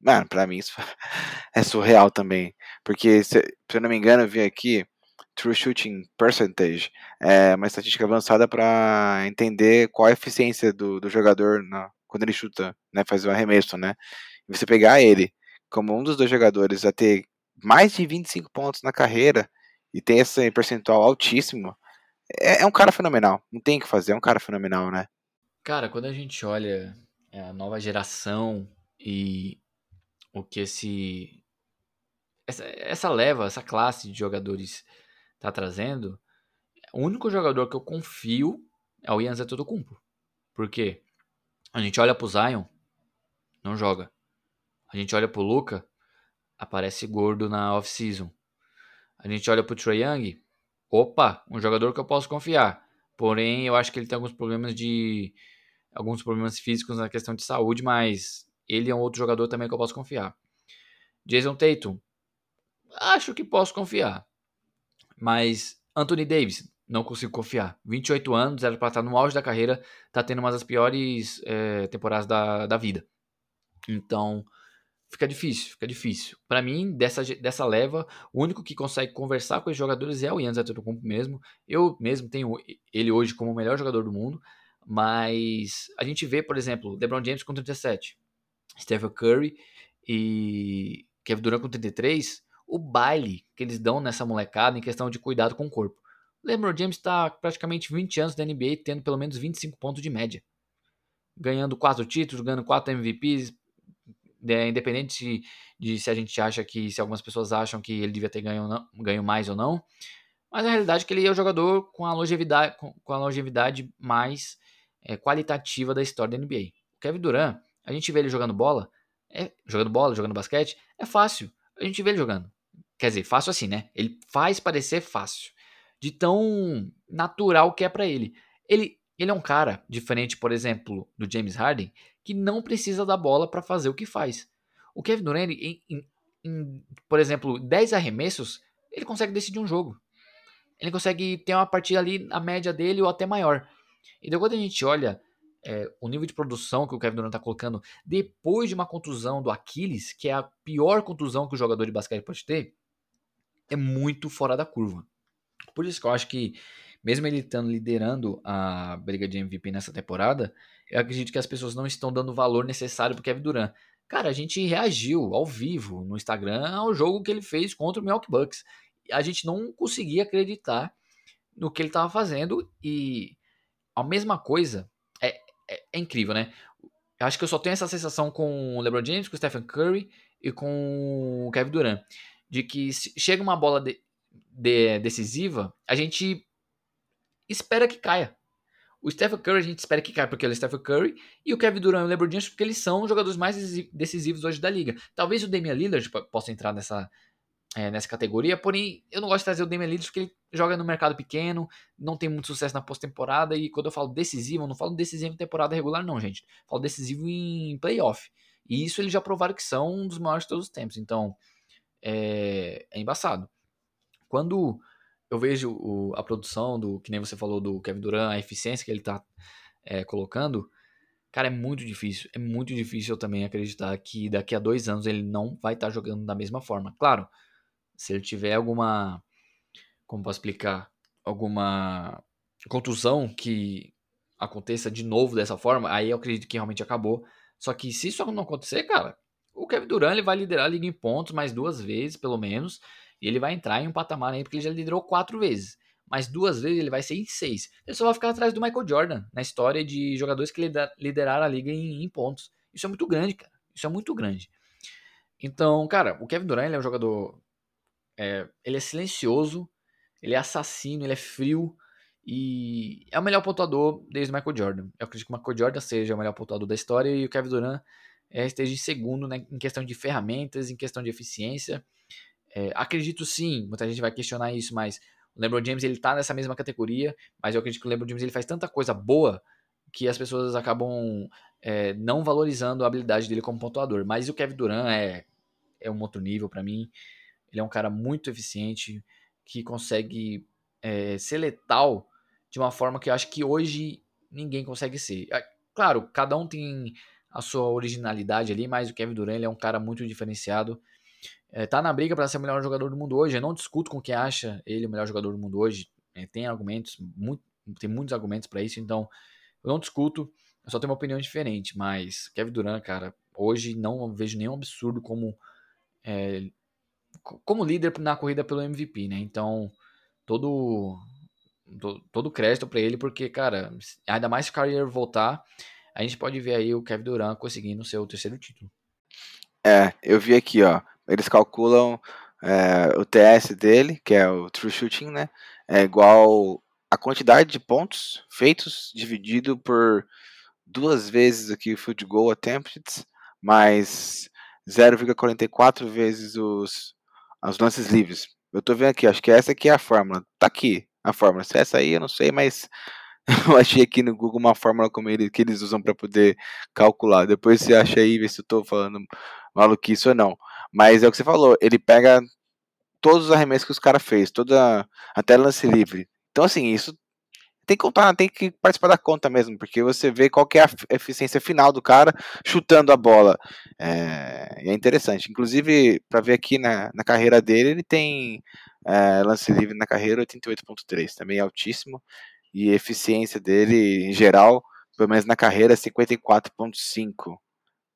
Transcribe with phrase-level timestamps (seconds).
[0.00, 0.72] Mano, pra mim isso
[1.54, 2.52] é surreal também.
[2.84, 4.84] Porque, se, se eu não me engano, eu vi aqui
[5.36, 6.90] True Shooting Percentage
[7.22, 12.32] é uma estatística avançada para entender qual a eficiência do, do jogador na, quando ele
[12.32, 13.94] chuta, né, faz o arremesso, né?
[14.48, 15.32] E você pegar ele
[15.70, 17.24] como um dos dois jogadores a ter
[17.62, 19.50] mais de 25 pontos na carreira
[19.92, 21.76] e ter esse percentual altíssimo,
[22.40, 23.42] é, é, um cara fenomenal.
[23.50, 25.06] Não tem o que fazer, é um cara fenomenal, né?
[25.62, 26.96] Cara, quando a gente olha
[27.32, 28.68] é, a nova geração
[28.98, 29.60] e
[30.32, 31.42] o que esse
[32.46, 34.84] essa, essa leva, essa classe de jogadores
[35.38, 36.18] tá trazendo,
[36.92, 38.58] o único jogador que eu confio
[39.02, 40.00] é o Ian Antetokounmpo.
[40.54, 41.02] Por quê?
[41.72, 42.64] A gente olha pro Zion,
[43.62, 44.10] não joga.
[44.92, 45.86] A gente olha pro Luca,
[46.60, 48.30] aparece gordo na off-season.
[49.18, 50.38] A gente olha pro Trae Young,
[50.90, 52.86] opa, um jogador que eu posso confiar.
[53.16, 55.32] Porém, eu acho que ele tem alguns problemas de.
[55.94, 59.74] alguns problemas físicos na questão de saúde, mas ele é um outro jogador também que
[59.74, 60.36] eu posso confiar.
[61.24, 61.98] Jason Tatum,
[62.96, 64.26] acho que posso confiar.
[65.18, 67.78] Mas Anthony Davis, não consigo confiar.
[67.86, 71.86] 28 anos, era para estar no auge da carreira, tá tendo uma das piores é,
[71.86, 73.06] temporadas da, da vida.
[73.88, 74.44] Então,
[75.10, 76.38] fica difícil, fica difícil.
[76.46, 80.38] Para mim, dessa, dessa leva, o único que consegue conversar com os jogadores é o
[80.38, 81.40] Yannis Antetokounmpo mesmo.
[81.66, 82.56] Eu mesmo tenho
[82.92, 84.40] ele hoje como o melhor jogador do mundo,
[84.86, 88.16] mas a gente vê, por exemplo, LeBron James com 37,
[88.78, 89.56] Stephen Curry
[90.06, 95.18] e Kevin Durant com 33, o baile que eles dão nessa molecada em questão de
[95.18, 96.00] cuidado com o corpo.
[96.42, 100.42] LeBron James está praticamente 20 anos da NBA tendo pelo menos 25 pontos de média.
[101.36, 103.52] Ganhando 4 títulos, ganhando 4 MVPs,
[104.46, 105.42] é, independente de,
[105.78, 108.68] de, se a gente acha que, se algumas pessoas acham que ele devia ter ganho,
[108.68, 109.82] não, ganho mais ou não.
[110.50, 113.18] Mas a realidade é que ele é o jogador com a longevidade, com, com a
[113.18, 114.58] longevidade mais
[115.04, 116.72] é, qualitativa da história da NBA.
[116.96, 118.90] O Kevin Durant, a gente vê ele jogando bola,
[119.30, 121.50] é, jogando bola, jogando basquete, é fácil.
[121.78, 122.50] A gente vê ele jogando.
[122.98, 123.88] Quer dizer, fácil assim, né?
[123.94, 125.52] Ele faz parecer fácil.
[126.00, 128.34] De tão natural que é para ele.
[128.68, 131.92] Ele ele é um cara diferente, por exemplo, do James Harden,
[132.24, 134.48] que não precisa da bola para fazer o que faz.
[134.94, 136.06] O Kevin Durant, em, em,
[136.44, 138.60] em, por exemplo, 10 arremessos,
[138.90, 140.00] ele consegue decidir um jogo.
[140.78, 143.68] Ele consegue ter uma partida ali, a média dele ou até maior.
[144.22, 145.20] E daí quando a gente olha
[145.64, 149.42] é, o nível de produção que o Kevin Durant está colocando depois de uma contusão
[149.42, 152.74] do Aquiles, que é a pior contusão que o jogador de basquete pode ter,
[153.68, 155.06] é muito fora da curva.
[155.74, 156.54] Por isso que eu acho que,
[157.02, 160.52] mesmo ele estando liderando a briga de MVP nessa temporada,
[160.90, 163.72] eu acredito que as pessoas não estão dando o valor necessário para Kevin Durant.
[164.08, 168.04] Cara, a gente reagiu ao vivo no Instagram ao jogo que ele fez contra o
[168.04, 168.64] Milwaukee Bucks.
[169.12, 170.92] A gente não conseguia acreditar
[171.56, 173.36] no que ele estava fazendo e
[173.94, 174.90] a mesma coisa
[175.22, 175.28] é,
[175.68, 176.52] é, é, incrível, né?
[177.20, 179.62] Eu acho que eu só tenho essa sensação com o LeBron James, com o Stephen
[179.62, 180.10] Curry
[180.42, 182.00] e com o Kevin Durant,
[182.48, 184.00] de que chega uma bola de,
[184.50, 186.46] de, decisiva, a gente
[187.52, 188.36] espera que caia.
[189.02, 191.58] O Stephen Curry a gente espera que caia porque ele é Stephen Curry e o
[191.58, 193.56] Kevin Durant e o LeBron James porque eles são os jogadores mais
[193.92, 194.94] decisivos hoje da liga.
[195.14, 197.10] Talvez o Damian Lillard possa entrar nessa,
[197.74, 200.76] é, nessa categoria, porém eu não gosto de trazer o Damian Lillard porque ele joga
[200.76, 201.66] no mercado pequeno,
[201.98, 205.32] não tem muito sucesso na pós-temporada e quando eu falo decisivo, eu não falo decisivo
[205.32, 206.42] em temporada regular não, gente.
[206.42, 208.30] Eu falo decisivo em playoff.
[208.68, 210.98] E isso eles já provaram que são um dos maiores de todos os tempos.
[210.98, 211.34] Então,
[212.02, 213.48] é, é embaçado.
[214.28, 214.78] Quando
[215.30, 218.84] eu vejo o, a produção do, que nem você falou, do Kevin Durant, a eficiência
[218.84, 219.24] que ele tá
[219.84, 220.68] é, colocando,
[221.30, 222.28] cara, é muito difícil.
[222.34, 225.86] É muito difícil eu também acreditar que daqui a dois anos ele não vai estar
[225.86, 226.94] tá jogando da mesma forma.
[226.98, 227.28] Claro,
[227.96, 229.22] se ele tiver alguma.
[230.06, 230.90] Como posso explicar?
[231.24, 232.22] Alguma
[232.68, 233.94] contusão que
[234.38, 237.24] aconteça de novo dessa forma, aí eu acredito que realmente acabou.
[237.58, 239.16] Só que se isso não acontecer, cara,
[239.54, 242.80] o Kevin Durant ele vai liderar a liga em pontos mais duas vezes, pelo menos.
[243.20, 245.78] E ele vai entrar em um patamar aí, porque ele já liderou quatro vezes.
[246.10, 247.70] Mas duas vezes ele vai ser em seis.
[247.86, 250.60] Ele só vai ficar atrás do Michael Jordan na história de jogadores que
[250.98, 252.52] lideraram a liga em, em pontos.
[252.74, 253.52] Isso é muito grande, cara.
[253.74, 254.50] Isso é muito grande.
[255.42, 257.40] Então, cara, o Kevin Durant é um jogador.
[258.18, 259.68] É, ele é silencioso,
[260.20, 261.76] ele é assassino, ele é frio
[262.26, 264.88] e é o melhor pontuador desde o Michael Jordan.
[264.98, 267.48] Eu acredito que o Michael Jordan seja o melhor pontuador da história e o Kevin
[267.48, 267.82] Durant
[268.30, 271.84] é, esteja em segundo né, em questão de ferramentas, em questão de eficiência.
[272.54, 275.00] É, acredito sim, muita gente vai questionar isso, mas
[275.36, 278.22] o LeBron James ele tá nessa mesma categoria, mas eu acredito que o LeBron James
[278.22, 279.40] ele faz tanta coisa boa
[279.92, 281.28] que as pessoas acabam
[281.62, 284.04] é, não valorizando a habilidade dele como pontuador.
[284.04, 285.24] Mas o Kevin Durant é,
[285.80, 286.90] é um outro nível para mim.
[287.50, 289.04] Ele é um cara muito eficiente
[289.44, 290.46] que consegue
[290.80, 292.08] é, ser letal
[292.50, 295.26] de uma forma que eu acho que hoje ninguém consegue ser.
[295.32, 295.44] É,
[295.74, 296.92] claro, cada um tem
[297.30, 300.80] a sua originalidade ali, mas o Kevin Durant é um cara muito diferenciado
[301.52, 303.36] é, tá na briga para ser o melhor jogador do mundo hoje.
[303.36, 305.88] Eu não discuto com quem acha ele o melhor jogador do mundo hoje.
[306.14, 307.42] É, tem argumentos, muito,
[307.78, 309.08] tem muitos argumentos para isso, então
[309.62, 310.32] eu não discuto.
[310.64, 311.76] Eu só tenho uma opinião diferente.
[311.76, 315.36] Mas Kevin Durant, cara, hoje não vejo nenhum absurdo como
[316.04, 316.50] é,
[317.44, 319.18] como líder na corrida pelo MVP, né?
[319.18, 319.70] Então
[320.24, 320.98] todo
[322.12, 323.70] todo crédito para ele, porque cara,
[324.06, 325.42] ainda mais se o Carrier voltar,
[325.94, 328.70] a gente pode ver aí o Kevin Durant conseguindo o seu terceiro título.
[329.64, 330.80] É, eu vi aqui, ó.
[331.10, 332.00] Eles calculam
[332.42, 335.28] é, o TS dele, que é o True Shooting, né?
[335.68, 340.06] É igual a quantidade de pontos feitos dividido por
[340.66, 342.84] duas vezes aqui o field goal attempted,
[343.42, 344.28] mais
[344.68, 346.94] 0,44 vezes os,
[347.44, 348.28] os lances livres.
[348.52, 350.24] Eu tô vendo aqui, acho que essa aqui é a fórmula.
[350.38, 351.44] Tá aqui a fórmula.
[351.44, 352.68] Se essa aí, eu não sei, mas
[353.48, 356.36] eu achei aqui no Google uma fórmula como ele, que eles usam para poder
[356.74, 357.26] calcular.
[357.26, 359.00] Depois você acha aí, vê se eu tô falando
[359.54, 360.36] maluquice ou não.
[360.72, 362.20] Mas é o que você falou, ele pega
[363.00, 366.08] todos os arremessos que os caras fez, toda até lance livre.
[366.30, 366.96] Então assim, isso
[367.70, 370.68] tem que contar, tem que participar da conta mesmo, porque você vê qual é a
[370.90, 372.12] eficiência final do cara
[372.44, 373.38] chutando a bola.
[373.78, 375.30] É, é interessante.
[375.30, 378.42] Inclusive, para ver aqui na, na carreira dele, ele tem
[378.84, 382.02] é, lance livre na carreira 88.3, também é altíssimo.
[382.52, 384.64] E eficiência dele, em geral,
[384.96, 387.36] pelo menos na carreira, 54.5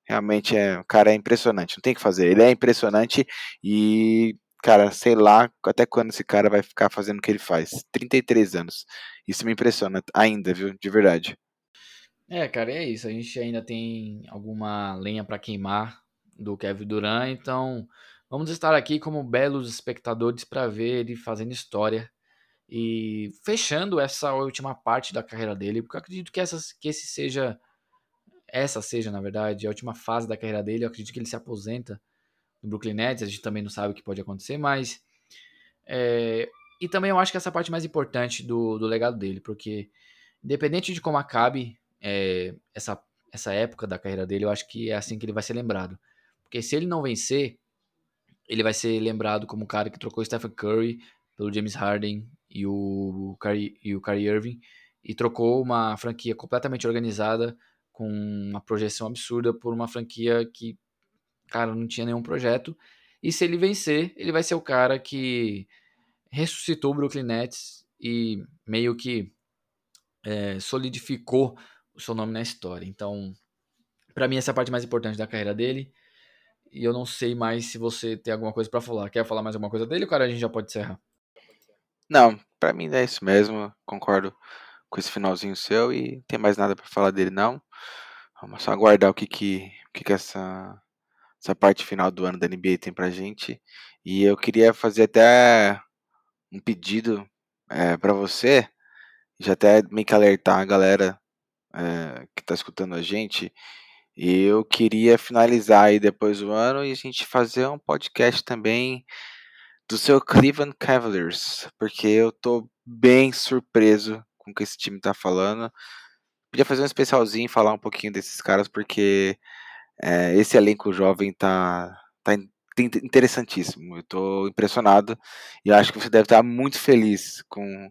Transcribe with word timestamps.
realmente 0.07 0.57
é, 0.57 0.78
o 0.78 0.84
cara 0.84 1.11
é 1.11 1.14
impressionante, 1.14 1.76
não 1.76 1.82
tem 1.82 1.92
o 1.92 1.96
que 1.96 2.02
fazer. 2.02 2.28
Ele 2.28 2.42
é 2.42 2.50
impressionante 2.50 3.26
e, 3.62 4.36
cara, 4.62 4.90
sei 4.90 5.14
lá 5.14 5.50
até 5.64 5.86
quando 5.86 6.11
esse 6.11 6.24
cara 6.24 6.50
vai 6.50 6.62
ficar 6.62 6.90
fazendo 6.90 7.18
o 7.18 7.22
que 7.22 7.30
ele 7.30 7.38
faz. 7.38 7.70
33 7.92 8.55
anos. 8.55 8.84
Isso 9.26 9.44
me 9.44 9.52
impressiona 9.52 10.02
ainda, 10.14 10.52
viu? 10.52 10.74
De 10.80 10.90
verdade. 10.90 11.36
É, 12.28 12.48
cara, 12.48 12.72
é 12.72 12.84
isso. 12.84 13.07
A 13.07 13.11
gente 13.11 13.38
ainda 13.38 13.62
tem 13.62 14.22
alguma 14.28 14.94
lenha 14.96 15.24
para 15.24 15.38
queimar 15.38 15.98
do 16.38 16.57
Kevin 16.57 16.86
Durant, 16.86 17.30
então 17.30 17.86
vamos 18.28 18.50
estar 18.50 18.74
aqui 18.74 18.98
como 18.98 19.22
belos 19.22 19.68
espectadores 19.68 20.44
para 20.44 20.66
ver 20.66 21.00
ele 21.00 21.14
fazendo 21.14 21.52
história 21.52 22.11
e 22.68 23.30
fechando 23.44 24.00
essa 24.00 24.32
última 24.32 24.74
parte 24.74 25.12
da 25.12 25.22
carreira 25.22 25.55
dele, 25.55 25.82
porque 25.82 25.96
eu 25.96 26.00
acredito 26.00 26.32
que, 26.32 26.40
essas, 26.40 26.72
que 26.72 26.88
esse 26.88 27.07
seja 27.07 27.59
essa 28.49 28.80
seja, 28.82 29.11
na 29.11 29.20
verdade, 29.20 29.66
a 29.66 29.70
última 29.70 29.95
fase 29.95 30.28
da 30.28 30.36
carreira 30.36 30.62
dele. 30.62 30.84
Eu 30.84 30.88
acredito 30.88 31.12
que 31.12 31.18
ele 31.18 31.26
se 31.26 31.36
aposenta 31.36 32.01
no 32.62 32.68
Brooklyn 32.68 32.95
Nets. 32.95 33.22
A 33.22 33.26
gente 33.26 33.40
também 33.40 33.62
não 33.62 33.70
sabe 33.70 33.92
o 33.92 33.95
que 33.95 34.03
pode 34.03 34.20
acontecer, 34.20 34.57
mas. 34.59 35.03
É, 35.86 36.49
e 36.80 36.88
também 36.88 37.11
eu 37.11 37.18
acho 37.18 37.30
que 37.32 37.36
essa 37.36 37.49
é 37.49 37.53
parte 37.53 37.70
mais 37.70 37.84
importante 37.84 38.42
do, 38.42 38.78
do 38.78 38.86
legado 38.86 39.16
dele, 39.16 39.40
porque 39.40 39.90
independente 40.42 40.92
de 40.92 41.01
como 41.01 41.16
acabe 41.16 41.78
é, 42.01 42.55
essa, 42.74 43.03
essa 43.32 43.53
época 43.53 43.86
da 43.86 43.99
carreira 43.99 44.26
dele, 44.26 44.45
eu 44.45 44.51
acho 44.51 44.68
que 44.68 44.90
é 44.90 44.95
assim 44.95 45.18
que 45.18 45.24
ele 45.24 45.32
vai 45.32 45.42
ser 45.42 45.55
lembrado. 45.55 45.99
Porque 46.42 46.61
se 46.61 46.76
ele 46.76 46.86
não 46.86 47.03
vencer, 47.03 47.59
ele 48.49 48.62
vai 48.62 48.74
ser 48.74 49.01
lembrado 49.01 49.47
como 49.47 49.64
o 49.64 49.68
cara 49.68 49.88
que 49.90 49.99
trocou 49.99 50.24
Stephen 50.24 50.51
Curry 50.51 50.99
pelo 51.36 51.53
James 51.53 51.74
Harden 51.74 52.28
e 52.51 52.66
o 52.66 53.36
e 53.82 53.97
o 53.97 54.01
Kyrie 54.01 54.28
Irving 54.28 54.61
e 55.03 55.14
trocou 55.14 55.62
uma 55.62 55.97
franquia 55.97 56.34
completamente 56.34 56.86
organizada 56.86 57.57
com 57.95 58.09
uma 58.09 58.61
projeção 58.61 59.07
absurda 59.07 59.55
por 59.55 59.72
uma 59.72 59.86
franquia 59.86 60.45
que, 60.45 60.76
cara, 61.49 61.74
não 61.74 61.86
tinha 61.86 62.05
nenhum 62.05 62.22
projeto. 62.22 62.76
E 63.22 63.32
se 63.32 63.45
ele 63.45 63.57
vencer, 63.57 64.12
ele 64.16 64.32
vai 64.32 64.42
ser 64.42 64.57
o 64.57 64.61
cara 64.61 64.99
que 64.99 65.66
ressuscitou 66.30 66.92
o 66.92 66.95
Brooklyn 66.97 67.22
Nets 67.22 67.86
e 67.99 68.45
meio 68.66 68.97
que 68.97 69.32
é, 70.26 70.59
solidificou 70.59 71.57
o 71.95 72.01
seu 72.01 72.14
nome 72.14 72.32
na 72.32 72.42
história. 72.42 72.84
Então, 72.84 73.32
para 74.12 74.26
mim, 74.26 74.36
essa 74.36 74.51
é 74.51 74.53
a 74.53 74.55
parte 74.55 74.72
mais 74.72 74.82
importante 74.82 75.16
da 75.16 75.26
carreira 75.26 75.55
dele. 75.55 75.92
E 76.72 76.82
eu 76.82 76.92
não 76.92 77.07
sei 77.07 77.32
mais 77.32 77.66
se 77.66 77.78
você 77.78 78.16
tem 78.16 78.32
alguma 78.32 78.53
coisa 78.53 78.68
para 78.68 78.80
falar. 78.80 79.09
Quer 79.09 79.24
falar 79.24 79.42
mais 79.42 79.55
alguma 79.55 79.70
coisa 79.70 79.86
dele 79.86 80.05
cara 80.07 80.24
a 80.24 80.28
gente 80.28 80.40
já 80.40 80.49
pode 80.49 80.66
encerrar? 80.66 81.01
Não, 82.11 82.38
para 82.59 82.72
mim 82.72 82.92
é 82.92 83.05
isso 83.05 83.24
mesmo. 83.24 83.72
Concordo 83.86 84.34
com 84.95 85.01
esse 85.01 85.11
finalzinho 85.11 85.57
seu 85.57 85.92
e 85.92 86.16
não 86.16 86.22
tem 86.28 86.38
mais 86.38 86.57
nada 86.57 86.76
para 86.76 86.86
falar 86.86 87.11
dele 87.11 87.30
não. 87.30 87.61
Vamos 88.40 88.62
só 88.62 88.70
aguardar 88.70 89.11
o 89.11 89.14
que 89.14 89.26
que, 89.26 89.68
que, 89.92 90.05
que 90.05 90.12
essa 90.12 90.80
essa 91.42 91.55
parte 91.55 91.84
final 91.84 92.12
do 92.12 92.24
ano 92.24 92.38
da 92.38 92.47
NBA 92.47 92.78
tem 92.80 92.92
pra 92.92 93.11
gente. 93.11 93.61
E 94.05 94.22
eu 94.22 94.36
queria 94.36 94.72
fazer 94.72 95.05
até 95.05 95.80
um 96.53 96.61
pedido 96.61 97.28
é, 97.68 97.97
para 97.97 98.12
você, 98.12 98.68
já 99.40 99.55
até 99.55 99.82
meio 99.90 100.07
que 100.07 100.14
alertar 100.14 100.61
a 100.61 100.64
galera 100.64 101.20
é, 101.74 102.26
que 102.36 102.45
tá 102.45 102.55
escutando 102.55 102.95
a 102.95 103.03
gente. 103.03 103.53
E 104.16 104.42
eu 104.45 104.64
queria 104.64 105.18
finalizar 105.18 105.86
aí 105.86 105.99
depois 105.99 106.38
do 106.38 106.53
ano 106.53 106.84
e 106.84 106.92
a 106.92 106.95
gente 106.95 107.26
fazer 107.26 107.66
um 107.66 107.78
podcast 107.78 108.45
também 108.45 109.05
do 109.88 109.99
seu 109.99 110.20
Cleveland 110.20 110.76
Cavaliers, 110.78 111.68
porque 111.78 112.07
eu 112.07 112.32
tô 112.32 112.70
bem 112.86 113.32
surpreso 113.32 114.24
com 114.45 114.51
o 114.51 114.55
que 114.55 114.62
esse 114.62 114.76
time 114.76 115.01
tá 115.01 115.14
falando. 115.14 115.72
Podia 116.51 116.64
fazer 116.64 116.82
um 116.82 116.86
especialzinho 116.86 117.47
e 117.47 117.49
falar 117.49 117.72
um 117.72 117.78
pouquinho 117.78 118.12
desses 118.12 118.40
caras, 118.40 118.68
porque 118.68 119.38
é, 120.03 120.34
esse 120.36 120.57
elenco 120.57 120.92
jovem 120.92 121.32
tá, 121.32 122.01
tá 122.22 122.34
interessantíssimo. 122.78 123.97
Eu 123.97 124.03
tô 124.03 124.49
impressionado 124.49 125.18
e 125.64 125.72
acho 125.72 125.92
que 125.92 126.01
você 126.01 126.11
deve 126.11 126.24
estar 126.24 126.42
muito 126.42 126.78
feliz 126.78 127.42
com, 127.49 127.90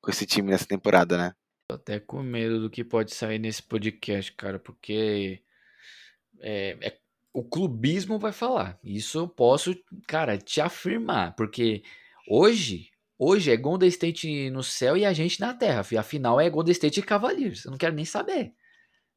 com 0.00 0.10
esse 0.10 0.26
time 0.26 0.50
nessa 0.50 0.66
temporada, 0.66 1.18
né? 1.18 1.32
Tô 1.68 1.76
até 1.76 2.00
com 2.00 2.22
medo 2.22 2.60
do 2.60 2.70
que 2.70 2.82
pode 2.82 3.14
sair 3.14 3.38
nesse 3.38 3.62
podcast, 3.62 4.32
cara, 4.32 4.58
porque 4.58 5.42
é, 6.40 6.76
é, 6.80 6.98
o 7.32 7.44
clubismo 7.44 8.18
vai 8.18 8.32
falar. 8.32 8.78
Isso 8.82 9.18
eu 9.18 9.28
posso, 9.28 9.74
cara, 10.06 10.36
te 10.36 10.60
afirmar, 10.60 11.34
porque 11.36 11.82
hoje, 12.28 12.89
hoje 13.20 13.50
é 13.50 13.56
Golden 13.56 13.88
State 13.90 14.48
no 14.48 14.62
céu 14.62 14.96
e 14.96 15.04
a 15.04 15.12
gente 15.12 15.38
na 15.38 15.52
terra. 15.52 15.84
Afinal 15.98 16.40
é 16.40 16.48
Golden 16.48 16.72
State 16.72 17.00
e 17.00 17.02
Cavaliers. 17.02 17.66
Eu 17.66 17.70
não 17.70 17.78
quero 17.78 17.94
nem 17.94 18.06
saber. 18.06 18.54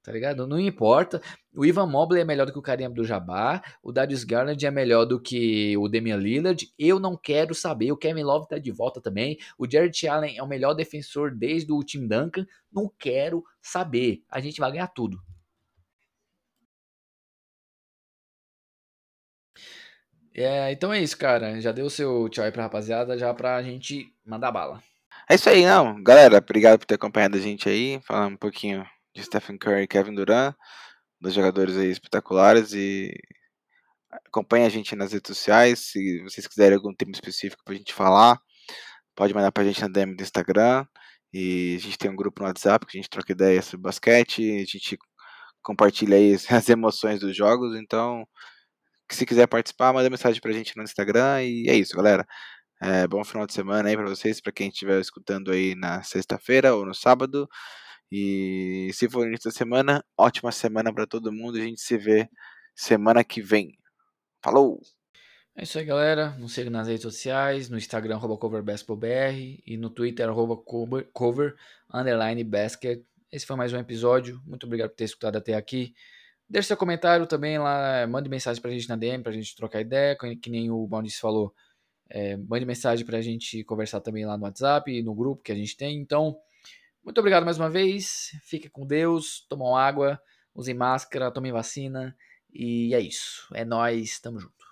Tá 0.03 0.11
ligado? 0.11 0.45
Não 0.45 0.59
importa. 0.59 1.21
O 1.55 1.65
Ivan 1.65 1.87
Mobley 1.87 2.21
é 2.21 2.25
melhor 2.25 2.45
do 2.45 2.51
que 2.51 2.59
o 2.59 2.61
Kareem 2.61 2.87
Abdul-Jabbar. 2.87 3.63
O 3.81 3.89
Darius 3.89 4.25
Garland 4.25 4.65
é 4.65 4.69
melhor 4.69 5.05
do 5.05 5.21
que 5.21 5.77
o 5.77 5.87
Damian 5.87 6.17
Lillard. 6.17 6.67
Eu 6.77 6.99
não 6.99 7.15
quero 7.15 7.55
saber. 7.55 7.89
O 7.93 7.97
Kevin 7.97 8.23
Love 8.23 8.49
tá 8.49 8.57
de 8.57 8.69
volta 8.69 8.99
também. 8.99 9.37
O 9.57 9.65
Jared 9.69 10.05
Allen 10.05 10.37
é 10.37 10.43
o 10.43 10.47
melhor 10.47 10.73
defensor 10.73 11.33
desde 11.33 11.71
o 11.71 11.81
Tim 11.81 12.05
Duncan. 12.05 12.45
Não 12.69 12.91
quero 12.99 13.45
saber. 13.61 14.21
A 14.29 14.41
gente 14.41 14.59
vai 14.59 14.73
ganhar 14.73 14.87
tudo. 14.87 15.17
É, 20.35 20.71
então 20.71 20.91
é 20.91 20.99
isso, 20.99 21.17
cara. 21.17 21.59
Já 21.61 21.71
deu 21.71 21.85
o 21.85 21.89
seu 21.89 22.27
tchau 22.29 22.43
aí 22.43 22.51
pra 22.51 22.63
rapaziada, 22.63 23.17
já 23.17 23.33
pra 23.33 23.61
gente 23.61 24.11
mandar 24.25 24.51
bala. 24.51 24.81
É 25.29 25.35
isso 25.35 25.49
aí, 25.49 25.65
não. 25.65 26.01
Galera, 26.03 26.37
obrigado 26.37 26.79
por 26.79 26.85
ter 26.85 26.95
acompanhado 26.95 27.37
a 27.37 27.39
gente 27.39 27.69
aí. 27.69 28.01
Falar 28.05 28.27
um 28.27 28.35
pouquinho 28.35 28.85
de 29.15 29.23
Stephen 29.23 29.57
Curry 29.57 29.83
e 29.83 29.87
Kevin 29.87 30.15
Durant, 30.15 30.55
dois 31.21 31.35
jogadores 31.35 31.77
aí 31.77 31.89
espetaculares 31.89 32.73
e 32.73 33.13
acompanhe 34.27 34.65
a 34.65 34.69
gente 34.69 34.95
nas 34.95 35.13
redes 35.13 35.29
sociais. 35.29 35.79
Se 35.91 36.21
vocês 36.23 36.47
quiserem 36.47 36.75
algum 36.75 36.93
tema 36.93 37.11
específico 37.11 37.63
pra 37.63 37.75
gente 37.75 37.93
falar, 37.93 38.39
pode 39.15 39.33
mandar 39.33 39.51
pra 39.51 39.63
gente 39.63 39.81
na 39.81 39.87
DM 39.87 40.15
do 40.15 40.23
Instagram. 40.23 40.85
E 41.31 41.75
a 41.77 41.79
gente 41.79 41.97
tem 41.97 42.11
um 42.11 42.15
grupo 42.15 42.41
no 42.41 42.47
WhatsApp 42.47 42.85
que 42.85 42.97
a 42.97 43.01
gente 43.01 43.09
troca 43.09 43.31
ideias 43.31 43.65
sobre 43.65 43.83
basquete, 43.83 44.41
a 44.55 44.65
gente 44.65 44.97
compartilha 45.63 46.17
aí 46.17 46.33
as 46.49 46.69
emoções 46.69 47.19
dos 47.19 47.35
jogos, 47.35 47.75
então 47.75 48.27
se 49.15 49.25
quiser 49.25 49.47
participar, 49.47 49.93
manda 49.93 50.09
mensagem 50.09 50.41
pra 50.41 50.51
gente 50.51 50.75
no 50.77 50.83
Instagram 50.83 51.43
e 51.43 51.69
é 51.69 51.75
isso, 51.75 51.95
galera. 51.95 52.25
É, 52.81 53.07
bom 53.07 53.23
final 53.23 53.47
de 53.47 53.53
semana 53.53 53.87
aí 53.89 53.95
para 53.95 54.09
vocês, 54.09 54.41
para 54.41 54.51
quem 54.51 54.67
estiver 54.69 54.99
escutando 54.99 55.51
aí 55.51 55.75
na 55.75 56.03
sexta-feira 56.03 56.75
ou 56.75 56.85
no 56.85 56.93
sábado. 56.93 57.47
E 58.11 58.91
se 58.93 59.09
for 59.09 59.25
início 59.25 59.49
da 59.49 59.55
semana, 59.55 60.03
ótima 60.17 60.51
semana 60.51 60.93
para 60.93 61.07
todo 61.07 61.31
mundo. 61.31 61.57
A 61.57 61.61
gente 61.61 61.81
se 61.81 61.97
vê 61.97 62.29
semana 62.75 63.23
que 63.23 63.41
vem. 63.41 63.77
Falou! 64.43 64.81
É 65.55 65.63
isso 65.63 65.77
aí, 65.79 65.85
galera. 65.85 66.31
Nos 66.37 66.53
siga 66.53 66.69
nas 66.69 66.87
redes 66.87 67.03
sociais, 67.03 67.69
no 67.69 67.77
Instagram, 67.77 68.15
arroba 68.15 68.37
coverbasketballbr 68.37 69.61
e 69.65 69.77
no 69.77 69.89
Twitter, 69.89 70.27
cover, 70.65 71.07
cover, 71.13 71.55
underline 71.93 72.43
basket. 72.43 73.03
Esse 73.31 73.45
foi 73.45 73.55
mais 73.55 73.71
um 73.71 73.77
episódio. 73.77 74.41
Muito 74.45 74.65
obrigado 74.65 74.89
por 74.89 74.95
ter 74.95 75.05
escutado 75.05 75.37
até 75.37 75.53
aqui. 75.53 75.93
Deixe 76.53 76.67
seu 76.67 76.77
comentário 76.77 77.25
também 77.25 77.57
lá, 77.57 78.05
mande 78.05 78.29
mensagem 78.29 78.61
pra 78.61 78.69
gente 78.69 78.87
na 78.87 78.95
DM, 78.95 79.23
pra 79.23 79.31
gente 79.31 79.55
trocar 79.55 79.81
ideia, 79.81 80.15
que 80.39 80.51
nem 80.51 80.69
o 80.69 80.87
Maurício 80.87 81.19
falou. 81.19 81.51
É, 82.07 82.37
mande 82.37 82.63
mensagem 82.63 83.03
pra 83.03 83.23
gente 83.23 83.63
conversar 83.63 84.01
também 84.01 84.23
lá 84.23 84.37
no 84.37 84.43
WhatsApp 84.43 85.01
no 85.01 85.15
grupo 85.15 85.41
que 85.41 85.51
a 85.51 85.55
gente 85.55 85.75
tem. 85.75 85.97
Então, 85.97 86.37
muito 87.03 87.17
obrigado 87.17 87.43
mais 87.43 87.57
uma 87.57 87.71
vez. 87.71 88.37
Fique 88.43 88.69
com 88.69 88.85
Deus, 88.85 89.43
tomam 89.49 89.75
água, 89.75 90.21
usem 90.53 90.75
máscara, 90.75 91.31
tomem 91.31 91.51
vacina. 91.51 92.15
E 92.53 92.93
é 92.93 92.99
isso. 92.99 93.47
É 93.55 93.65
nós, 93.65 94.19
tamo 94.19 94.39
junto. 94.39 94.62